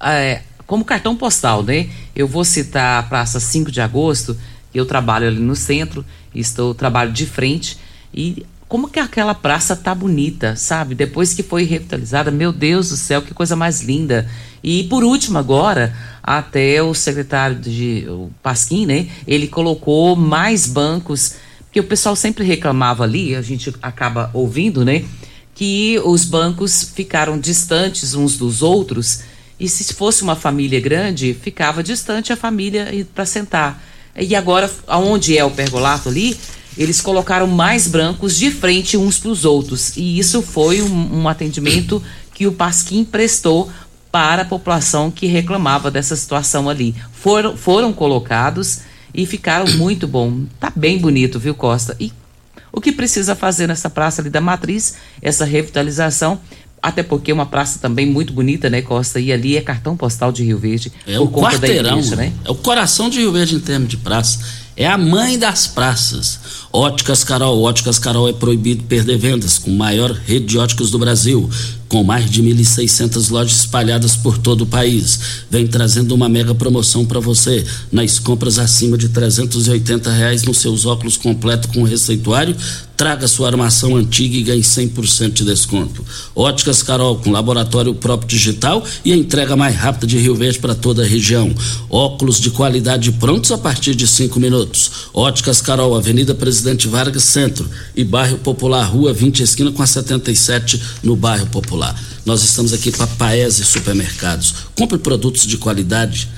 é, 0.04 0.42
como 0.68 0.84
cartão 0.84 1.16
postal, 1.16 1.64
né? 1.64 1.90
Eu 2.14 2.28
vou 2.28 2.44
citar 2.44 3.00
a 3.00 3.04
Praça 3.04 3.40
5 3.40 3.72
de 3.72 3.80
Agosto, 3.80 4.36
eu 4.74 4.86
trabalho 4.86 5.30
ali 5.30 5.40
no 5.40 5.56
centro, 5.56 6.04
estou 6.36 6.76
trabalho 6.76 7.14
de 7.14 7.26
frente 7.26 7.78
e 8.14 8.46
como 8.68 8.90
que 8.90 9.00
aquela 9.00 9.34
praça 9.34 9.74
tá 9.74 9.96
bonita, 9.96 10.58
sabe? 10.58 10.94
Depois 10.94 11.34
que 11.34 11.42
foi 11.42 11.64
revitalizada, 11.64 12.32
meu 12.32 12.52
Deus 12.52 12.90
do 12.90 12.98
céu, 12.98 13.22
que 13.22 13.34
coisa 13.34 13.56
mais 13.56 13.80
linda. 13.80 14.30
E 14.62 14.84
por 14.86 15.06
último 15.06 15.38
agora, 15.38 15.96
até 16.22 16.84
o 16.84 16.94
secretário 16.94 17.56
de 17.56 18.06
o 18.10 18.30
Pasquim, 18.44 18.86
né? 18.86 19.08
Ele 19.26 19.48
colocou 19.48 20.18
mais 20.18 20.68
bancos 20.68 21.36
porque 21.72 21.80
o 21.80 21.86
pessoal 21.86 22.18
sempre 22.18 22.44
reclamava 22.44 23.06
ali, 23.06 23.34
a 23.34 23.42
gente 23.42 23.74
acaba 23.82 24.30
ouvindo, 24.34 24.84
né? 24.84 25.06
Que 25.56 25.98
os 26.04 26.26
bancos 26.26 26.92
ficaram 26.94 27.40
distantes 27.40 28.14
uns 28.14 28.36
dos 28.36 28.62
outros 28.62 29.22
e 29.58 29.70
se 29.70 29.94
fosse 29.94 30.22
uma 30.22 30.36
família 30.36 30.82
grande, 30.82 31.34
ficava 31.34 31.82
distante 31.82 32.34
a 32.34 32.36
família 32.36 33.08
para 33.16 33.26
sentar. 33.26 33.82
E 34.18 34.36
agora, 34.36 34.70
aonde 34.86 35.38
é 35.38 35.46
o 35.46 35.52
pergolato 35.52 36.10
ali, 36.10 36.38
eles 36.78 37.00
colocaram 37.00 37.48
mais 37.48 37.88
brancos 37.88 38.36
de 38.36 38.52
frente 38.52 38.98
uns 38.98 39.18
para 39.18 39.32
os 39.32 39.46
outros. 39.46 39.96
E 39.96 40.20
isso 40.20 40.42
foi 40.42 40.82
um, 40.82 41.22
um 41.22 41.30
atendimento 41.30 42.04
que 42.34 42.48
o 42.48 42.52
Pasquim 42.52 43.06
prestou 43.06 43.72
para 44.12 44.42
a 44.42 44.46
população 44.46 45.10
que 45.10 45.26
reclamava 45.26 45.90
dessa 45.90 46.18
situação 46.18 46.68
ali. 46.68 46.94
Foram, 47.14 47.56
foram 47.56 47.94
colocados 47.94 48.82
e 49.14 49.26
ficaram 49.26 49.72
muito 49.74 50.08
bom. 50.08 50.44
Tá 50.60 50.72
bem 50.76 50.98
bonito, 50.98 51.40
viu, 51.40 51.54
Costa? 51.54 51.96
E 52.00 52.12
o 52.72 52.80
que 52.80 52.92
precisa 52.92 53.36
fazer 53.36 53.68
nessa 53.68 53.90
praça 53.90 54.22
ali 54.22 54.30
da 54.30 54.40
Matriz, 54.40 54.96
essa 55.22 55.44
revitalização, 55.44 56.40
até 56.82 57.04
porque 57.04 57.32
é 57.32 57.34
uma 57.34 57.46
praça 57.46 57.80
também 57.80 58.06
muito 58.06 58.34
bonita, 58.34 58.70
né, 58.70 58.82
Costa? 58.82 59.20
E 59.20 59.32
ali 59.32 59.56
é 59.56 59.62
cartão 59.62 59.96
postal 59.96 60.32
de 60.32 60.44
Rio 60.44 60.58
Verde. 60.58 60.92
É 61.06 61.20
o 61.20 61.28
quarteirão, 61.28 61.98
igreja, 61.98 62.16
né? 62.16 62.34
É 62.44 62.50
o 62.50 62.56
coração 62.56 63.10
de 63.10 63.20
Rio 63.20 63.32
Verde 63.32 63.56
em 63.56 63.60
termos 63.60 63.90
de 63.90 63.98
praça. 63.98 64.40
É 64.76 64.88
a 64.88 64.98
mãe 64.98 65.38
das 65.38 65.68
praças. 65.68 66.40
Óticas 66.72 67.24
Carol. 67.24 67.62
Óticas 67.62 68.00
Carol 68.00 68.28
é 68.28 68.34
proibido 68.34 68.84
perder 68.86 69.18
vendas 69.18 69.60
com 69.60 69.70
maior 69.70 70.12
rede 70.12 70.46
de 70.46 70.58
óticas 70.58 70.90
do 70.90 70.98
Brasil 70.98 71.48
com 71.92 72.06
mais 72.06 72.32
de 72.32 72.42
1.600 72.42 73.30
lojas 73.30 73.58
espalhadas 73.58 74.16
por 74.16 74.38
todo 74.38 74.62
o 74.62 74.66
país. 74.66 75.20
Vem 75.50 75.68
trazendo 75.68 76.16
uma 76.16 76.30
mega 76.30 76.56
promoção 76.56 77.06
para 77.06 77.20
você 77.20 77.66
nas 77.92 78.18
compras 78.18 78.58
acima 78.58 78.98
de 78.98 79.10
380 79.10 80.10
reais 80.10 80.44
nos 80.44 80.60
seus 80.60 80.86
óculos 80.86 81.18
completo 81.18 81.68
com 81.68 81.84
receituário. 81.84 82.56
Traga 82.96 83.28
sua 83.28 83.48
armação 83.48 83.96
antiga 83.96 84.38
e 84.38 84.44
ganhe 84.44 84.62
100% 84.62 85.32
de 85.32 85.44
desconto. 85.44 86.06
Óticas 86.36 86.84
Carol, 86.84 87.18
com 87.18 87.32
laboratório 87.32 87.96
próprio 87.96 88.30
digital 88.30 88.86
e 89.04 89.12
a 89.12 89.18
entrega 89.18 89.58
mais 89.58 89.76
rápida 89.76 90.06
de 90.06 90.20
Rio 90.20 90.36
Verde 90.36 90.60
para 90.60 90.76
toda 90.76 91.02
a 91.02 91.06
região. 91.06 91.52
Óculos 91.90 92.40
de 92.40 92.52
qualidade 92.52 93.12
prontos 93.14 93.52
a 93.52 93.58
partir 93.58 93.96
de 93.96 94.08
cinco 94.08 94.40
minutos. 94.40 95.10
Óticas 95.14 95.62
Carol, 95.62 95.96
Avenida 95.96 96.36
Presidente 96.36 96.88
Vargas 96.88 97.24
Centro 97.24 97.68
e 97.96 98.04
Bairro 98.04 98.38
Popular, 98.38 98.84
Rua 98.84 99.12
20, 99.12 99.42
esquina 99.42 99.72
com 99.72 99.82
a 99.82 99.88
77, 99.88 100.80
no 101.02 101.16
Bairro 101.16 101.48
Popular. 101.48 101.81
Nós 102.26 102.44
estamos 102.44 102.74
aqui 102.74 102.92
para 102.92 103.08
Paese 103.08 103.66
Supermercados. 103.66 104.54
Compre 104.76 104.98
produtos 104.98 105.48
de 105.48 105.58
qualidade 105.58 106.30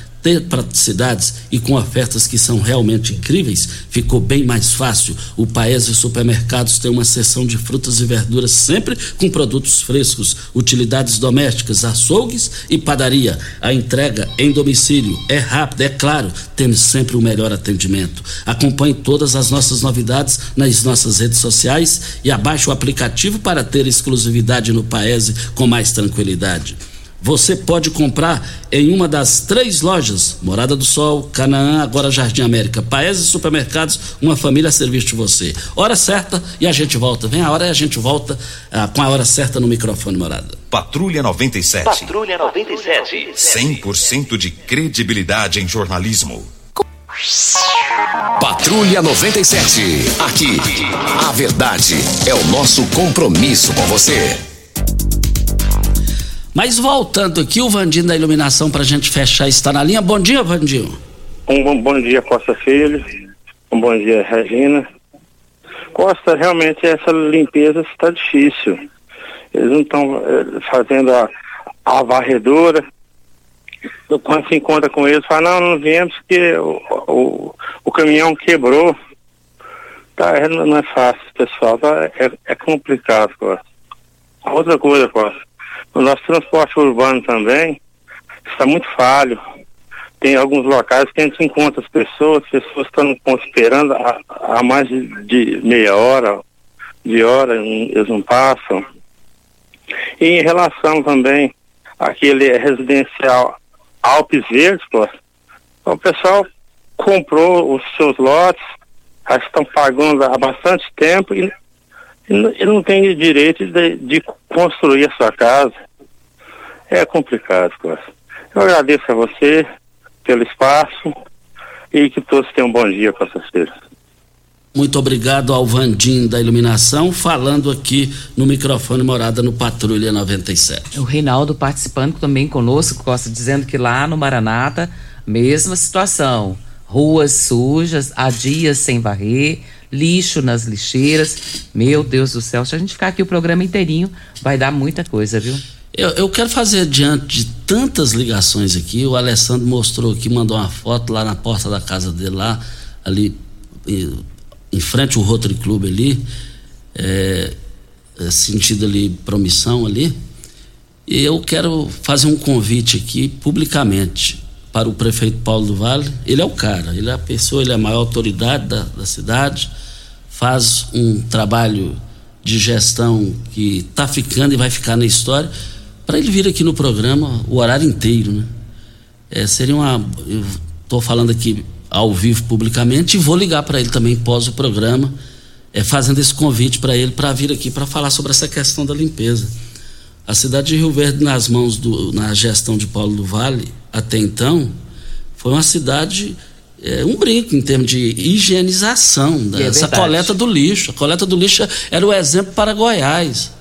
praticidades 0.50 1.34
e 1.52 1.60
com 1.60 1.74
ofertas 1.74 2.28
que 2.28 2.38
são 2.38 2.62
realmente 2.62 3.14
incríveis, 3.14 3.68
ficou 3.90 4.20
bem 4.20 4.46
mais 4.46 4.74
fácil. 4.74 5.16
O 5.36 5.46
Paese 5.46 5.94
Supermercados 5.94 6.80
tem 6.80 6.90
uma 6.90 7.04
seção 7.04 7.46
de 7.46 7.58
frutas 7.58 8.00
e 8.00 8.06
verduras 8.06 8.52
sempre 8.52 8.98
com 9.18 9.30
produtos 9.30 9.82
frescos, 9.82 10.36
utilidades 10.56 11.20
domésticas, 11.20 11.84
açougues 11.84 12.52
e 12.70 12.78
padaria. 12.78 13.38
A 13.62 13.74
entrega 13.74 14.30
em 14.38 14.52
domicílio 14.52 15.20
é 15.28 15.38
rápida, 15.38 15.86
é 15.86 15.90
claro, 15.90 16.32
temos 16.56 16.80
sempre 16.80 17.18
o 17.18 17.22
melhor 17.22 17.52
atendimento. 17.52 18.24
Acompanhe 18.46 18.94
todas 18.94 19.36
as 19.36 19.52
nossas 19.52 19.82
novidades 19.82 20.40
nas 20.56 20.84
nossas 20.84 21.20
redes 21.20 21.40
sociais 21.40 22.02
e 22.24 22.32
abaixe 22.32 22.70
o 22.70 22.74
aplicativo 22.74 23.40
para 23.40 23.64
ter 23.64 23.86
exclusividade 23.88 24.72
no 24.72 24.84
Paese 24.84 25.34
com 25.56 25.68
mais 25.68 25.92
tranquilidade. 25.92 26.76
Você 27.24 27.56
pode 27.56 27.90
comprar 27.90 28.46
em 28.70 28.94
uma 28.94 29.08
das 29.08 29.40
três 29.40 29.80
lojas: 29.80 30.40
Morada 30.42 30.76
do 30.76 30.84
Sol, 30.84 31.30
Canaã, 31.32 31.82
agora 31.82 32.12
Jardim 32.12 32.42
América, 32.42 32.82
Paese 32.82 33.26
Supermercados, 33.26 34.18
uma 34.22 34.36
família 34.36 34.68
a 34.68 34.72
serviço 34.74 35.08
de 35.08 35.16
você. 35.16 35.56
Hora 35.74 35.96
certa 35.96 36.44
e 36.60 36.68
a 36.68 36.72
gente 36.74 36.98
volta. 36.98 37.26
Vem 37.26 37.42
a 37.42 37.50
hora 37.50 37.68
e 37.68 37.70
a 37.70 37.74
gente 37.74 37.98
volta 37.98 38.38
ah, 38.70 38.90
com 38.94 39.02
a 39.02 39.08
hora 39.08 39.24
certa 39.24 39.58
no 39.58 39.68
microfone, 39.68 40.18
Morada. 40.18 40.58
Patrulha 40.70 41.24
97. 41.24 41.86
Patrulha 41.86 42.38
97. 42.38 43.30
100% 43.38 44.38
de 44.38 44.52
credibilidade 44.52 45.62
em 45.62 45.68
jornalismo. 45.68 46.46
Patrulha 48.42 49.02
97. 49.02 49.82
Aqui, 50.20 50.58
a 51.26 51.32
verdade 51.32 51.96
é 52.28 52.34
o 52.34 52.44
nosso 52.48 52.86
compromisso 52.88 53.74
com 53.74 53.84
você. 53.84 54.53
Mas 56.54 56.78
voltando 56.78 57.42
aqui, 57.42 57.60
o 57.62 57.70
Vandinho 57.70 58.06
da 58.06 58.16
Iluminação 58.16 58.70
para 58.70 58.82
a 58.82 58.86
gente 58.86 59.10
fechar 59.10 59.48
está 59.48 59.74
na 59.74 59.84
linha. 59.84 60.02
Bom 60.02 60.20
dia, 60.20 60.44
Vandinho. 60.44 60.96
Um 61.48 61.64
bom, 61.64 61.82
bom 61.82 62.00
dia, 62.00 62.22
Costa 62.22 62.54
Filho. 62.54 63.04
Um 63.72 63.82
bom 63.82 63.98
dia, 63.98 64.22
Regina. 64.22 64.88
Costa, 65.94 66.36
realmente 66.36 66.86
essa 66.86 67.12
limpeza 67.12 67.82
está 67.82 68.12
difícil. 68.12 68.90
Eles 69.52 69.72
não 69.72 69.82
estão 69.82 70.18
eh, 70.18 70.60
fazendo 70.70 71.12
a, 71.12 71.28
a 71.84 72.04
varredora. 72.04 72.86
Eu, 74.08 74.20
quando 74.20 74.48
se 74.48 74.56
encontra 74.56 74.90
com 74.90 75.08
eles, 75.08 75.26
fala, 75.26 75.60
não, 75.60 75.72
não 75.72 75.80
viemos 75.80 76.16
porque 76.18 76.56
o, 76.56 76.82
o, 77.08 77.56
o 77.84 77.92
caminhão 77.92 78.36
quebrou. 78.36 78.96
Tá, 80.16 80.38
é, 80.38 80.48
não 80.48 80.78
é 80.78 80.84
fácil, 80.84 81.22
pessoal, 81.36 81.80
tá, 81.80 82.12
é, 82.20 82.32
é 82.46 82.54
complicado, 82.54 83.34
Costa. 83.40 83.66
Outra 84.46 84.78
coisa, 84.78 85.10
Costa, 85.10 85.42
o 85.94 86.02
nosso 86.02 86.24
transporte 86.26 86.80
urbano 86.80 87.22
também 87.24 87.82
está 88.46 88.66
muito 88.66 88.88
falho. 88.96 89.40
Tem 90.20 90.36
alguns 90.36 90.66
locais 90.66 91.12
que 91.12 91.22
a 91.22 91.26
gente 91.26 91.44
encontra 91.44 91.82
as 91.82 91.88
pessoas, 91.88 92.44
as 92.46 92.50
pessoas 92.50 92.88
estão 92.88 93.36
esperando 93.36 93.94
há, 93.94 94.64
mais 94.64 94.88
de, 94.88 95.60
meia 95.64 95.96
hora, 95.96 96.42
de 97.04 97.24
hora, 97.24 97.56
eles 97.56 98.08
não 98.08 98.22
passam. 98.22 98.86
E 100.20 100.40
em 100.40 100.42
relação 100.42 101.04
também 101.04 101.54
àquele 102.00 102.58
residencial 102.58 103.58
Alpes 104.02 104.44
Verdes, 104.50 104.86
o 105.86 105.98
pessoal 105.98 106.46
comprou 106.96 107.76
os 107.76 107.84
seus 107.98 108.18
lotes, 108.18 108.64
já 109.30 109.38
estão 109.38 109.66
pagando 109.66 110.24
há 110.24 110.38
bastante 110.38 110.86
tempo 110.96 111.34
e, 111.34 111.52
e 112.30 112.66
não 112.66 112.82
tem 112.82 113.16
direito 113.16 113.66
de, 113.66 113.96
de, 113.98 114.24
construir 114.50 115.10
a 115.10 115.16
sua 115.16 115.32
casa. 115.32 115.74
É 116.90 117.06
complicado, 117.06 117.74
Costa. 117.82 118.12
Eu 118.56 118.62
agradeço 118.62 119.04
a 119.10 119.16
você 119.16 119.66
pelo 120.24 120.44
espaço 120.44 121.14
e 121.92 122.10
que 122.10 122.22
todos 122.22 122.52
tenham 122.54 122.70
um 122.70 122.72
bom 122.72 122.90
dia, 122.90 123.12
Costa-feira. 123.12 123.74
Muito 124.76 124.98
obrigado 124.98 125.54
ao 125.54 125.66
Vandim 125.66 126.28
da 126.28 126.40
Iluminação, 126.40 127.12
falando 127.12 127.70
aqui 127.70 128.12
no 128.36 128.46
microfone 128.46 129.04
Morada 129.04 129.44
no 129.44 129.54
Patrulha 129.54 130.12
97. 130.12 131.00
O 131.00 131.04
Reinaldo 131.04 131.54
participando 131.54 132.20
também 132.20 132.48
conosco, 132.48 133.04
Costa, 133.04 133.30
dizendo 133.30 133.68
que 133.68 133.78
lá 133.78 134.08
no 134.08 134.18
Maranata, 134.18 134.90
mesma 135.28 135.76
situação 135.76 136.58
ruas 136.94 137.32
sujas, 137.32 138.14
há 138.16 138.30
dias 138.30 138.78
sem 138.78 139.00
varrer, 139.00 139.62
lixo 139.94 140.42
nas 140.42 140.66
lixeiras. 140.66 141.38
Meu 141.74 142.04
Deus 142.04 142.34
do 142.34 142.42
céu, 142.42 142.66
se 142.66 142.76
a 142.76 142.80
gente 142.80 142.94
ficar 142.94 143.10
aqui 143.10 143.22
o 143.22 143.26
programa 143.26 143.64
inteirinho, 143.64 144.12
vai 144.42 144.58
dar 144.58 144.72
muita 144.72 145.04
coisa, 145.04 145.40
viu? 145.40 145.56
Eu, 145.96 146.10
eu 146.10 146.28
quero 146.28 146.50
fazer 146.50 146.88
diante 146.88 147.44
de 147.44 147.46
tantas 147.68 148.14
ligações 148.14 148.76
aqui. 148.76 149.06
O 149.06 149.16
Alessandro 149.16 149.68
mostrou 149.68 150.12
aqui, 150.12 150.28
mandou 150.28 150.58
uma 150.58 150.70
foto 150.70 151.14
lá 151.14 151.24
na 151.24 151.36
porta 151.36 151.70
da 151.70 151.80
casa 151.80 152.12
dele, 152.12 152.32
lá, 152.32 152.60
ali 153.06 153.38
em, 153.88 154.80
frente 154.80 155.18
ao 155.18 155.24
Rotary 155.24 155.54
Club 155.54 155.86
ali, 155.86 156.26
é, 156.96 157.54
é, 158.20 158.32
sentido 158.32 158.86
ali 158.86 159.10
promissão 159.24 159.86
ali. 159.86 160.12
E 161.06 161.22
eu 161.22 161.40
quero 161.40 161.88
fazer 162.02 162.26
um 162.26 162.38
convite 162.38 162.98
aqui 162.98 163.28
publicamente 163.28 164.44
para 164.72 164.90
o 164.90 164.94
prefeito 164.94 165.38
Paulo 165.44 165.68
do 165.68 165.76
Vale. 165.76 166.12
Ele 166.26 166.42
é 166.42 166.46
o 166.46 166.50
cara, 166.50 166.96
ele 166.96 167.10
é 167.10 167.14
a 167.14 167.20
pessoa, 167.20 167.62
ele 167.62 167.72
é 167.72 167.76
a 167.76 167.78
maior 167.78 168.00
autoridade 168.00 168.66
da, 168.68 168.82
da 168.82 169.06
cidade, 169.06 169.70
faz 170.34 170.88
um 170.94 171.22
trabalho 171.22 171.96
de 172.44 172.58
gestão 172.58 173.34
que 173.52 173.78
está 173.78 174.08
ficando 174.08 174.54
e 174.54 174.58
vai 174.58 174.70
ficar 174.70 174.98
na 174.98 175.06
história, 175.06 175.50
para 176.06 176.18
ele 176.18 176.32
vir 176.32 176.48
aqui 176.48 176.64
no 176.64 176.74
programa 176.74 177.46
o 177.48 177.58
horário 177.58 177.88
inteiro, 177.88 178.32
né? 178.32 178.46
É, 179.30 179.48
seria 179.48 179.76
uma. 179.76 180.04
Estou 180.84 181.00
falando 181.00 181.30
aqui 181.30 181.64
ao 181.90 182.14
vivo 182.14 182.44
publicamente 182.44 183.16
e 183.16 183.20
vou 183.20 183.36
ligar 183.36 183.64
para 183.64 183.80
ele 183.80 183.90
também 183.90 184.16
pós 184.16 184.48
o 184.48 184.54
programa, 184.54 185.14
é, 185.72 185.84
fazendo 185.84 186.20
esse 186.20 186.34
convite 186.34 186.80
para 186.80 186.98
ele 186.98 187.12
para 187.12 187.32
vir 187.32 187.52
aqui 187.52 187.72
para 187.72 187.86
falar 187.86 188.10
sobre 188.10 188.32
essa 188.32 188.48
questão 188.48 188.86
da 188.86 188.94
limpeza. 188.94 189.48
A 190.28 190.34
cidade 190.34 190.68
de 190.68 190.78
Rio 190.78 190.92
Verde, 190.92 191.24
nas 191.24 191.48
mãos 191.48 191.78
do, 191.78 192.12
na 192.12 192.34
gestão 192.34 192.78
de 192.78 192.88
Paulo 192.88 193.16
do 193.16 193.24
Vale, 193.24 193.72
até 193.92 194.18
então, 194.18 194.72
foi 195.36 195.52
uma 195.52 195.64
cidade, 195.64 196.36
é, 196.84 197.06
um 197.06 197.16
brinco 197.16 197.56
em 197.56 197.62
termos 197.62 197.88
de 197.88 197.98
higienização 197.98 199.38
dessa 199.38 199.86
é 199.86 199.88
coleta 199.88 200.34
do 200.34 200.46
lixo. 200.46 200.92
A 200.92 200.94
coleta 200.94 201.26
do 201.26 201.38
lixo 201.38 201.66
era 201.90 202.06
o 202.06 202.12
exemplo 202.12 202.52
para 202.52 202.74
Goiás. 202.74 203.52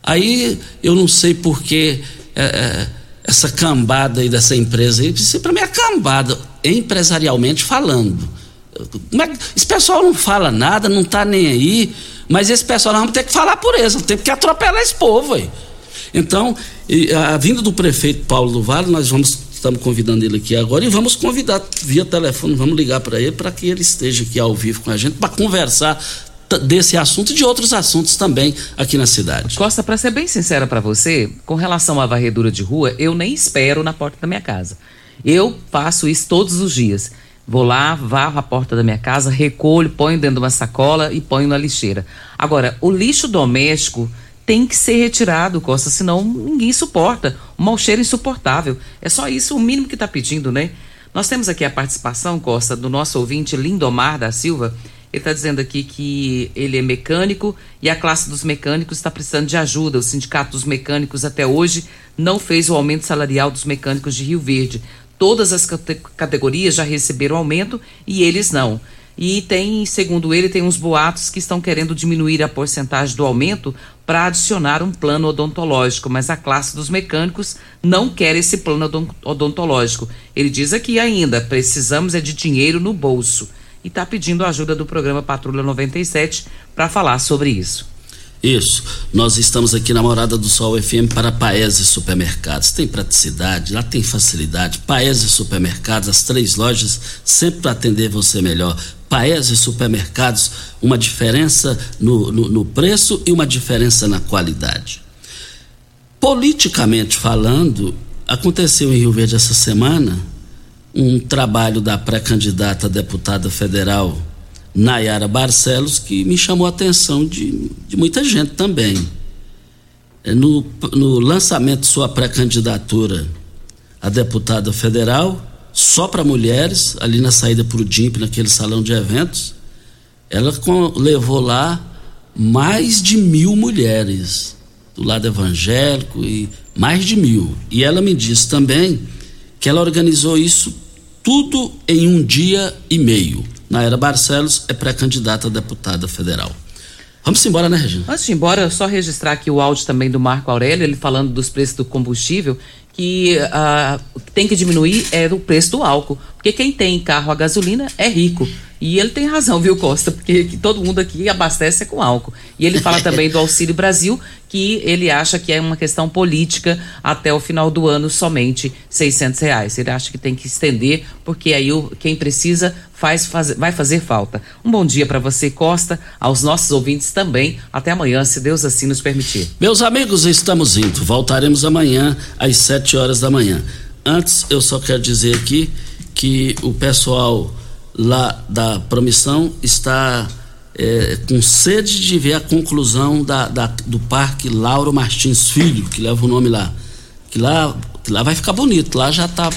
Aí 0.00 0.56
eu 0.80 0.94
não 0.94 1.08
sei 1.08 1.34
por 1.34 1.60
que 1.60 2.00
é, 2.36 2.44
é, 2.44 2.86
essa 3.24 3.50
cambada 3.50 4.20
aí 4.20 4.28
dessa 4.28 4.54
empresa 4.54 5.02
aí, 5.02 5.10
isso 5.10 5.40
para 5.40 5.52
mim 5.52 5.58
é 5.58 5.66
cambada, 5.66 6.38
empresarialmente 6.62 7.64
falando. 7.64 8.28
É, 8.78 9.32
esse 9.56 9.66
pessoal 9.66 10.04
não 10.04 10.14
fala 10.14 10.52
nada, 10.52 10.88
não 10.88 11.00
está 11.00 11.24
nem 11.24 11.48
aí, 11.48 11.92
mas 12.28 12.48
esse 12.48 12.64
pessoal 12.64 12.92
nós 12.92 13.00
vamos 13.00 13.14
ter 13.14 13.24
que 13.24 13.32
falar 13.32 13.56
por 13.56 13.74
eles, 13.74 13.96
tem 14.02 14.16
que 14.16 14.30
atropelar 14.30 14.80
esse 14.80 14.94
povo 14.94 15.34
aí. 15.34 15.50
Então, 16.14 16.54
a 17.32 17.36
vinda 17.36 17.60
do 17.60 17.72
prefeito 17.72 18.24
Paulo 18.26 18.52
do 18.52 18.62
Vale, 18.62 18.88
nós 18.88 19.08
vamos 19.08 19.45
estamos 19.56 19.80
convidando 19.80 20.24
ele 20.24 20.36
aqui 20.36 20.54
agora 20.54 20.84
e 20.84 20.88
vamos 20.88 21.16
convidar 21.16 21.62
via 21.82 22.04
telefone, 22.04 22.54
vamos 22.54 22.76
ligar 22.76 23.00
para 23.00 23.20
ele 23.20 23.32
para 23.32 23.50
que 23.50 23.68
ele 23.68 23.82
esteja 23.82 24.22
aqui 24.22 24.38
ao 24.38 24.54
vivo 24.54 24.80
com 24.80 24.90
a 24.90 24.96
gente 24.96 25.16
para 25.16 25.28
conversar 25.28 26.02
desse 26.62 26.96
assunto 26.96 27.32
e 27.32 27.34
de 27.34 27.44
outros 27.44 27.72
assuntos 27.72 28.16
também 28.16 28.54
aqui 28.76 28.96
na 28.96 29.06
cidade. 29.06 29.56
Costa, 29.56 29.82
para 29.82 29.96
ser 29.96 30.10
bem 30.10 30.28
sincera 30.28 30.66
para 30.66 30.80
você, 30.80 31.30
com 31.44 31.54
relação 31.54 32.00
à 32.00 32.06
varredura 32.06 32.50
de 32.50 32.62
rua, 32.62 32.94
eu 32.98 33.14
nem 33.14 33.34
espero 33.34 33.82
na 33.82 33.92
porta 33.92 34.18
da 34.20 34.26
minha 34.26 34.40
casa. 34.40 34.78
Eu 35.24 35.56
faço 35.70 36.08
isso 36.08 36.28
todos 36.28 36.60
os 36.60 36.74
dias. 36.74 37.10
Vou 37.48 37.62
lá, 37.62 37.94
varro 37.94 38.38
a 38.38 38.42
porta 38.42 38.74
da 38.74 38.82
minha 38.82 38.98
casa, 38.98 39.30
recolho, 39.30 39.90
ponho 39.90 40.18
dentro 40.18 40.34
de 40.36 40.40
uma 40.40 40.50
sacola 40.50 41.12
e 41.12 41.20
ponho 41.20 41.48
na 41.48 41.56
lixeira. 41.56 42.04
Agora, 42.36 42.76
o 42.80 42.90
lixo 42.90 43.28
doméstico 43.28 44.10
tem 44.46 44.64
que 44.64 44.76
ser 44.76 44.96
retirado, 44.96 45.60
Costa, 45.60 45.90
senão 45.90 46.22
ninguém 46.22 46.72
suporta. 46.72 47.36
Um 47.58 47.64
mau 47.64 47.76
cheiro 47.76 48.00
insuportável. 48.00 48.78
É 49.02 49.08
só 49.08 49.28
isso 49.28 49.56
o 49.56 49.60
mínimo 49.60 49.88
que 49.88 49.96
está 49.96 50.06
pedindo, 50.06 50.52
né? 50.52 50.70
Nós 51.12 51.28
temos 51.28 51.48
aqui 51.48 51.64
a 51.64 51.70
participação, 51.70 52.38
Costa, 52.38 52.76
do 52.76 52.88
nosso 52.88 53.18
ouvinte 53.18 53.56
Lindomar 53.56 54.18
da 54.20 54.30
Silva. 54.30 54.72
Ele 55.12 55.20
está 55.20 55.32
dizendo 55.32 55.60
aqui 55.60 55.82
que 55.82 56.50
ele 56.54 56.76
é 56.76 56.82
mecânico 56.82 57.56
e 57.82 57.90
a 57.90 57.96
classe 57.96 58.30
dos 58.30 58.44
mecânicos 58.44 58.98
está 58.98 59.10
precisando 59.10 59.46
de 59.46 59.56
ajuda. 59.56 59.98
O 59.98 60.02
Sindicato 60.02 60.52
dos 60.52 60.64
Mecânicos 60.64 61.24
até 61.24 61.44
hoje 61.44 61.84
não 62.16 62.38
fez 62.38 62.70
o 62.70 62.76
aumento 62.76 63.04
salarial 63.04 63.50
dos 63.50 63.64
mecânicos 63.64 64.14
de 64.14 64.24
Rio 64.24 64.38
Verde. 64.38 64.80
Todas 65.18 65.52
as 65.52 65.66
categorias 66.16 66.74
já 66.74 66.82
receberam 66.84 67.36
aumento 67.36 67.80
e 68.06 68.22
eles 68.22 68.52
não. 68.52 68.80
E 69.18 69.40
tem, 69.42 69.86
segundo 69.86 70.34
ele, 70.34 70.48
tem 70.48 70.62
uns 70.62 70.76
boatos 70.76 71.30
que 71.30 71.38
estão 71.38 71.60
querendo 71.60 71.94
diminuir 71.94 72.42
a 72.42 72.48
porcentagem 72.48 73.16
do 73.16 73.24
aumento 73.24 73.74
para 74.04 74.26
adicionar 74.26 74.82
um 74.82 74.92
plano 74.92 75.28
odontológico, 75.28 76.10
mas 76.10 76.28
a 76.28 76.36
classe 76.36 76.76
dos 76.76 76.90
mecânicos 76.90 77.56
não 77.82 78.10
quer 78.10 78.36
esse 78.36 78.58
plano 78.58 79.08
odontológico. 79.24 80.08
Ele 80.34 80.50
diz 80.50 80.72
aqui 80.72 80.98
ainda: 80.98 81.40
precisamos 81.40 82.14
é 82.14 82.20
de 82.20 82.32
dinheiro 82.32 82.78
no 82.78 82.92
bolso. 82.92 83.48
E 83.82 83.88
está 83.88 84.04
pedindo 84.04 84.44
a 84.44 84.48
ajuda 84.48 84.74
do 84.74 84.84
programa 84.84 85.22
Patrulha 85.22 85.62
97 85.62 86.46
para 86.74 86.88
falar 86.88 87.18
sobre 87.18 87.50
isso. 87.50 87.95
Isso. 88.42 88.82
Nós 89.12 89.38
estamos 89.38 89.74
aqui 89.74 89.92
na 89.92 90.02
Morada 90.02 90.36
do 90.36 90.48
Sol 90.48 90.80
FM 90.80 91.12
para 91.12 91.32
Paese 91.32 91.84
Supermercados. 91.84 92.70
Tem 92.70 92.86
praticidade, 92.86 93.72
lá 93.72 93.82
tem 93.82 94.02
facilidade. 94.02 94.78
Paese 94.80 95.28
Supermercados, 95.28 96.08
as 96.08 96.22
três 96.22 96.56
lojas 96.56 97.00
sempre 97.24 97.60
para 97.60 97.72
atender 97.72 98.08
você 98.08 98.42
melhor. 98.42 98.76
Paese 99.08 99.56
Supermercados, 99.56 100.50
uma 100.82 100.98
diferença 100.98 101.78
no, 101.98 102.30
no, 102.30 102.48
no 102.48 102.64
preço 102.64 103.22
e 103.26 103.32
uma 103.32 103.46
diferença 103.46 104.06
na 104.06 104.20
qualidade. 104.20 105.02
Politicamente 106.20 107.16
falando, 107.16 107.94
aconteceu 108.26 108.92
em 108.92 108.98
Rio 108.98 109.12
Verde 109.12 109.36
essa 109.36 109.54
semana 109.54 110.18
um 110.94 111.18
trabalho 111.18 111.80
da 111.80 111.98
pré-candidata 111.98 112.86
a 112.86 112.90
deputada 112.90 113.50
federal 113.50 114.16
Nayara 114.76 115.26
Barcelos 115.26 115.98
que 115.98 116.22
me 116.24 116.36
chamou 116.36 116.66
a 116.66 116.70
atenção 116.70 117.24
de, 117.24 117.70
de 117.88 117.96
muita 117.96 118.22
gente 118.22 118.50
também. 118.50 118.96
É, 120.22 120.34
no, 120.34 120.64
no 120.92 121.18
lançamento 121.18 121.80
de 121.80 121.86
sua 121.86 122.08
pré-candidatura 122.08 123.26
a 124.02 124.10
deputada 124.10 124.72
federal, 124.72 125.44
só 125.72 126.06
para 126.06 126.22
mulheres, 126.22 126.96
ali 127.00 127.20
na 127.20 127.30
saída 127.30 127.64
para 127.64 127.80
o 127.80 127.84
DIMP, 127.84 128.18
naquele 128.18 128.48
salão 128.48 128.82
de 128.82 128.92
eventos, 128.92 129.54
ela 130.28 130.52
com, 130.52 130.92
levou 130.98 131.40
lá 131.40 131.80
mais 132.34 133.00
de 133.02 133.16
mil 133.16 133.56
mulheres 133.56 134.56
do 134.94 135.02
lado 135.02 135.26
evangélico 135.26 136.22
e 136.22 136.48
mais 136.76 137.04
de 137.04 137.16
mil. 137.16 137.54
E 137.70 137.82
ela 137.82 138.02
me 138.02 138.14
disse 138.14 138.48
também 138.48 139.00
que 139.58 139.68
ela 139.68 139.80
organizou 139.80 140.36
isso 140.36 140.74
tudo 141.22 141.72
em 141.88 142.06
um 142.06 142.22
dia 142.22 142.74
e 142.90 142.98
meio. 142.98 143.44
Naira 143.68 143.96
Barcelos 143.96 144.64
é 144.68 144.72
pré-candidata 144.72 145.48
a 145.48 145.50
deputada 145.50 146.06
federal. 146.06 146.50
Vamos 147.24 147.44
embora, 147.44 147.68
né, 147.68 147.76
Regina? 147.76 148.04
Antes 148.08 148.24
de 148.24 148.32
ir 148.32 148.34
embora, 148.36 148.70
só 148.70 148.86
registrar 148.86 149.32
aqui 149.32 149.50
o 149.50 149.60
áudio 149.60 149.84
também 149.84 150.08
do 150.08 150.20
Marco 150.20 150.48
Aurélio, 150.48 150.84
ele 150.84 150.94
falando 150.94 151.32
dos 151.32 151.48
preços 151.48 151.74
do 151.74 151.84
combustível, 151.84 152.56
que 152.92 153.36
uh, 153.38 154.00
tem 154.32 154.46
que 154.46 154.54
diminuir 154.54 155.06
é 155.10 155.26
o 155.26 155.40
preço 155.40 155.72
do 155.72 155.82
álcool. 155.82 156.16
Porque 156.46 156.62
quem 156.62 156.70
tem 156.70 157.00
carro 157.00 157.32
a 157.32 157.34
gasolina 157.34 157.88
é 157.98 158.08
rico. 158.08 158.48
E 158.80 159.00
ele 159.00 159.08
tem 159.08 159.26
razão, 159.26 159.60
viu, 159.60 159.76
Costa? 159.76 160.12
Porque 160.12 160.48
todo 160.62 160.84
mundo 160.84 161.00
aqui 161.00 161.28
abastece 161.28 161.84
com 161.86 162.00
álcool. 162.00 162.32
E 162.56 162.64
ele 162.64 162.78
fala 162.78 163.00
também 163.00 163.28
do 163.28 163.36
Auxílio 163.36 163.74
Brasil, 163.74 164.20
que 164.48 164.80
ele 164.84 165.10
acha 165.10 165.40
que 165.40 165.52
é 165.52 165.60
uma 165.60 165.76
questão 165.76 166.08
política 166.08 166.78
até 167.02 167.34
o 167.34 167.40
final 167.40 167.68
do 167.68 167.88
ano 167.88 168.08
somente 168.08 168.72
600 168.88 169.40
reais. 169.40 169.76
Ele 169.76 169.90
acha 169.90 170.08
que 170.08 170.18
tem 170.18 170.36
que 170.36 170.46
estender, 170.46 171.04
porque 171.24 171.52
aí 171.52 171.72
o, 171.72 171.90
quem 171.98 172.14
precisa 172.14 172.72
faz, 172.94 173.26
faz, 173.26 173.50
vai 173.56 173.72
fazer 173.72 174.00
falta. 174.00 174.40
Um 174.64 174.70
bom 174.70 174.86
dia 174.86 175.04
para 175.04 175.18
você, 175.18 175.50
Costa, 175.50 175.98
aos 176.20 176.44
nossos 176.44 176.70
ouvintes 176.70 177.10
também. 177.10 177.58
Até 177.72 177.90
amanhã, 177.90 178.24
se 178.24 178.38
Deus 178.38 178.64
assim 178.64 178.86
nos 178.86 179.00
permitir. 179.00 179.48
Meus 179.58 179.82
amigos, 179.82 180.26
estamos 180.26 180.76
indo. 180.76 181.04
Voltaremos 181.04 181.64
amanhã 181.64 182.16
às 182.38 182.56
7 182.58 182.96
horas 182.96 183.18
da 183.18 183.32
manhã. 183.32 183.64
Antes, 184.04 184.46
eu 184.48 184.60
só 184.60 184.78
quero 184.78 185.02
dizer 185.02 185.34
aqui 185.34 185.68
o 186.62 186.72
pessoal 186.72 187.54
lá 187.94 188.44
da 188.48 188.80
promissão 188.80 189.52
está 189.62 190.26
é, 190.74 191.18
com 191.28 191.40
sede 191.42 192.00
de 192.00 192.18
ver 192.18 192.34
a 192.34 192.40
conclusão 192.40 193.22
da, 193.22 193.48
da, 193.48 193.66
do 193.86 193.98
Parque 193.98 194.48
Lauro 194.48 194.92
Martins 194.92 195.50
Filho, 195.50 195.84
que 195.88 196.00
leva 196.00 196.24
o 196.24 196.28
nome 196.28 196.48
lá. 196.48 196.72
Que 197.30 197.38
lá, 197.38 197.76
que 198.04 198.12
lá 198.12 198.22
vai 198.22 198.34
ficar 198.34 198.52
bonito, 198.52 198.96
lá 198.96 199.10
já 199.10 199.26
está 199.26 199.50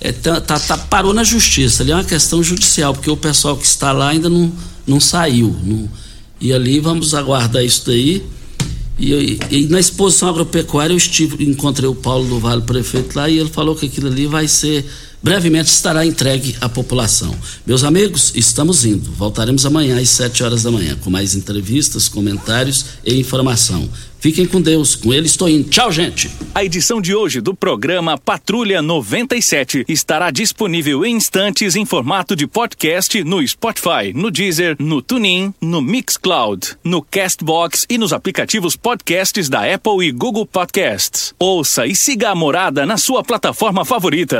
é, 0.00 0.12
tá, 0.12 0.40
tá, 0.40 0.58
tá, 0.58 0.78
parou 0.78 1.12
na 1.12 1.22
justiça, 1.22 1.82
ali 1.82 1.92
é 1.92 1.94
uma 1.94 2.04
questão 2.04 2.42
judicial, 2.42 2.94
porque 2.94 3.10
o 3.10 3.16
pessoal 3.16 3.56
que 3.56 3.66
está 3.66 3.92
lá 3.92 4.08
ainda 4.08 4.30
não, 4.30 4.50
não 4.86 4.98
saiu. 4.98 5.54
Não, 5.62 5.88
e 6.40 6.52
ali 6.54 6.80
vamos 6.80 7.12
aguardar 7.14 7.62
isso 7.62 7.82
daí. 7.86 8.24
E, 8.98 9.12
e, 9.12 9.40
e, 9.50 9.66
na 9.68 9.78
exposição 9.78 10.28
agropecuária 10.28 10.92
eu 10.92 10.96
estive, 10.96 11.44
encontrei 11.44 11.88
o 11.88 11.94
Paulo 11.94 12.26
do 12.26 12.38
Vale, 12.38 12.62
prefeito 12.62 13.14
lá, 13.16 13.28
e 13.28 13.38
ele 13.38 13.50
falou 13.50 13.74
que 13.74 13.86
aquilo 13.86 14.08
ali 14.08 14.26
vai 14.26 14.48
ser 14.48 14.86
brevemente 15.22 15.68
estará 15.68 16.04
entregue 16.04 16.56
à 16.60 16.68
população. 16.68 17.34
Meus 17.66 17.84
amigos, 17.84 18.32
estamos 18.34 18.84
indo. 18.84 19.10
Voltaremos 19.12 19.66
amanhã 19.66 20.00
às 20.00 20.10
7 20.10 20.42
horas 20.42 20.62
da 20.62 20.70
manhã 20.70 20.96
com 20.96 21.10
mais 21.10 21.34
entrevistas, 21.34 22.08
comentários 22.08 22.84
e 23.04 23.18
informação. 23.18 23.88
Fiquem 24.20 24.46
com 24.46 24.60
Deus, 24.60 24.94
com 24.94 25.14
ele 25.14 25.24
estou 25.24 25.48
indo. 25.48 25.70
Tchau, 25.70 25.90
gente. 25.90 26.30
A 26.54 26.62
edição 26.62 27.00
de 27.00 27.14
hoje 27.14 27.40
do 27.40 27.54
programa 27.54 28.18
Patrulha 28.18 28.82
97 28.82 29.86
estará 29.88 30.30
disponível 30.30 31.06
em 31.06 31.16
instantes 31.16 31.74
em 31.74 31.86
formato 31.86 32.36
de 32.36 32.46
podcast 32.46 33.24
no 33.24 33.46
Spotify, 33.48 34.12
no 34.14 34.30
Deezer, 34.30 34.76
no 34.78 35.00
TuneIn, 35.00 35.54
no 35.58 35.80
Mixcloud, 35.80 36.76
no 36.84 37.00
Castbox 37.00 37.86
e 37.88 37.96
nos 37.96 38.12
aplicativos 38.12 38.76
podcasts 38.76 39.48
da 39.48 39.60
Apple 39.60 40.06
e 40.06 40.12
Google 40.12 40.44
Podcasts. 40.44 41.34
Ouça 41.38 41.86
e 41.86 41.96
siga 41.96 42.28
a 42.28 42.34
morada 42.34 42.84
na 42.84 42.98
sua 42.98 43.24
plataforma 43.24 43.86
favorita. 43.86 44.38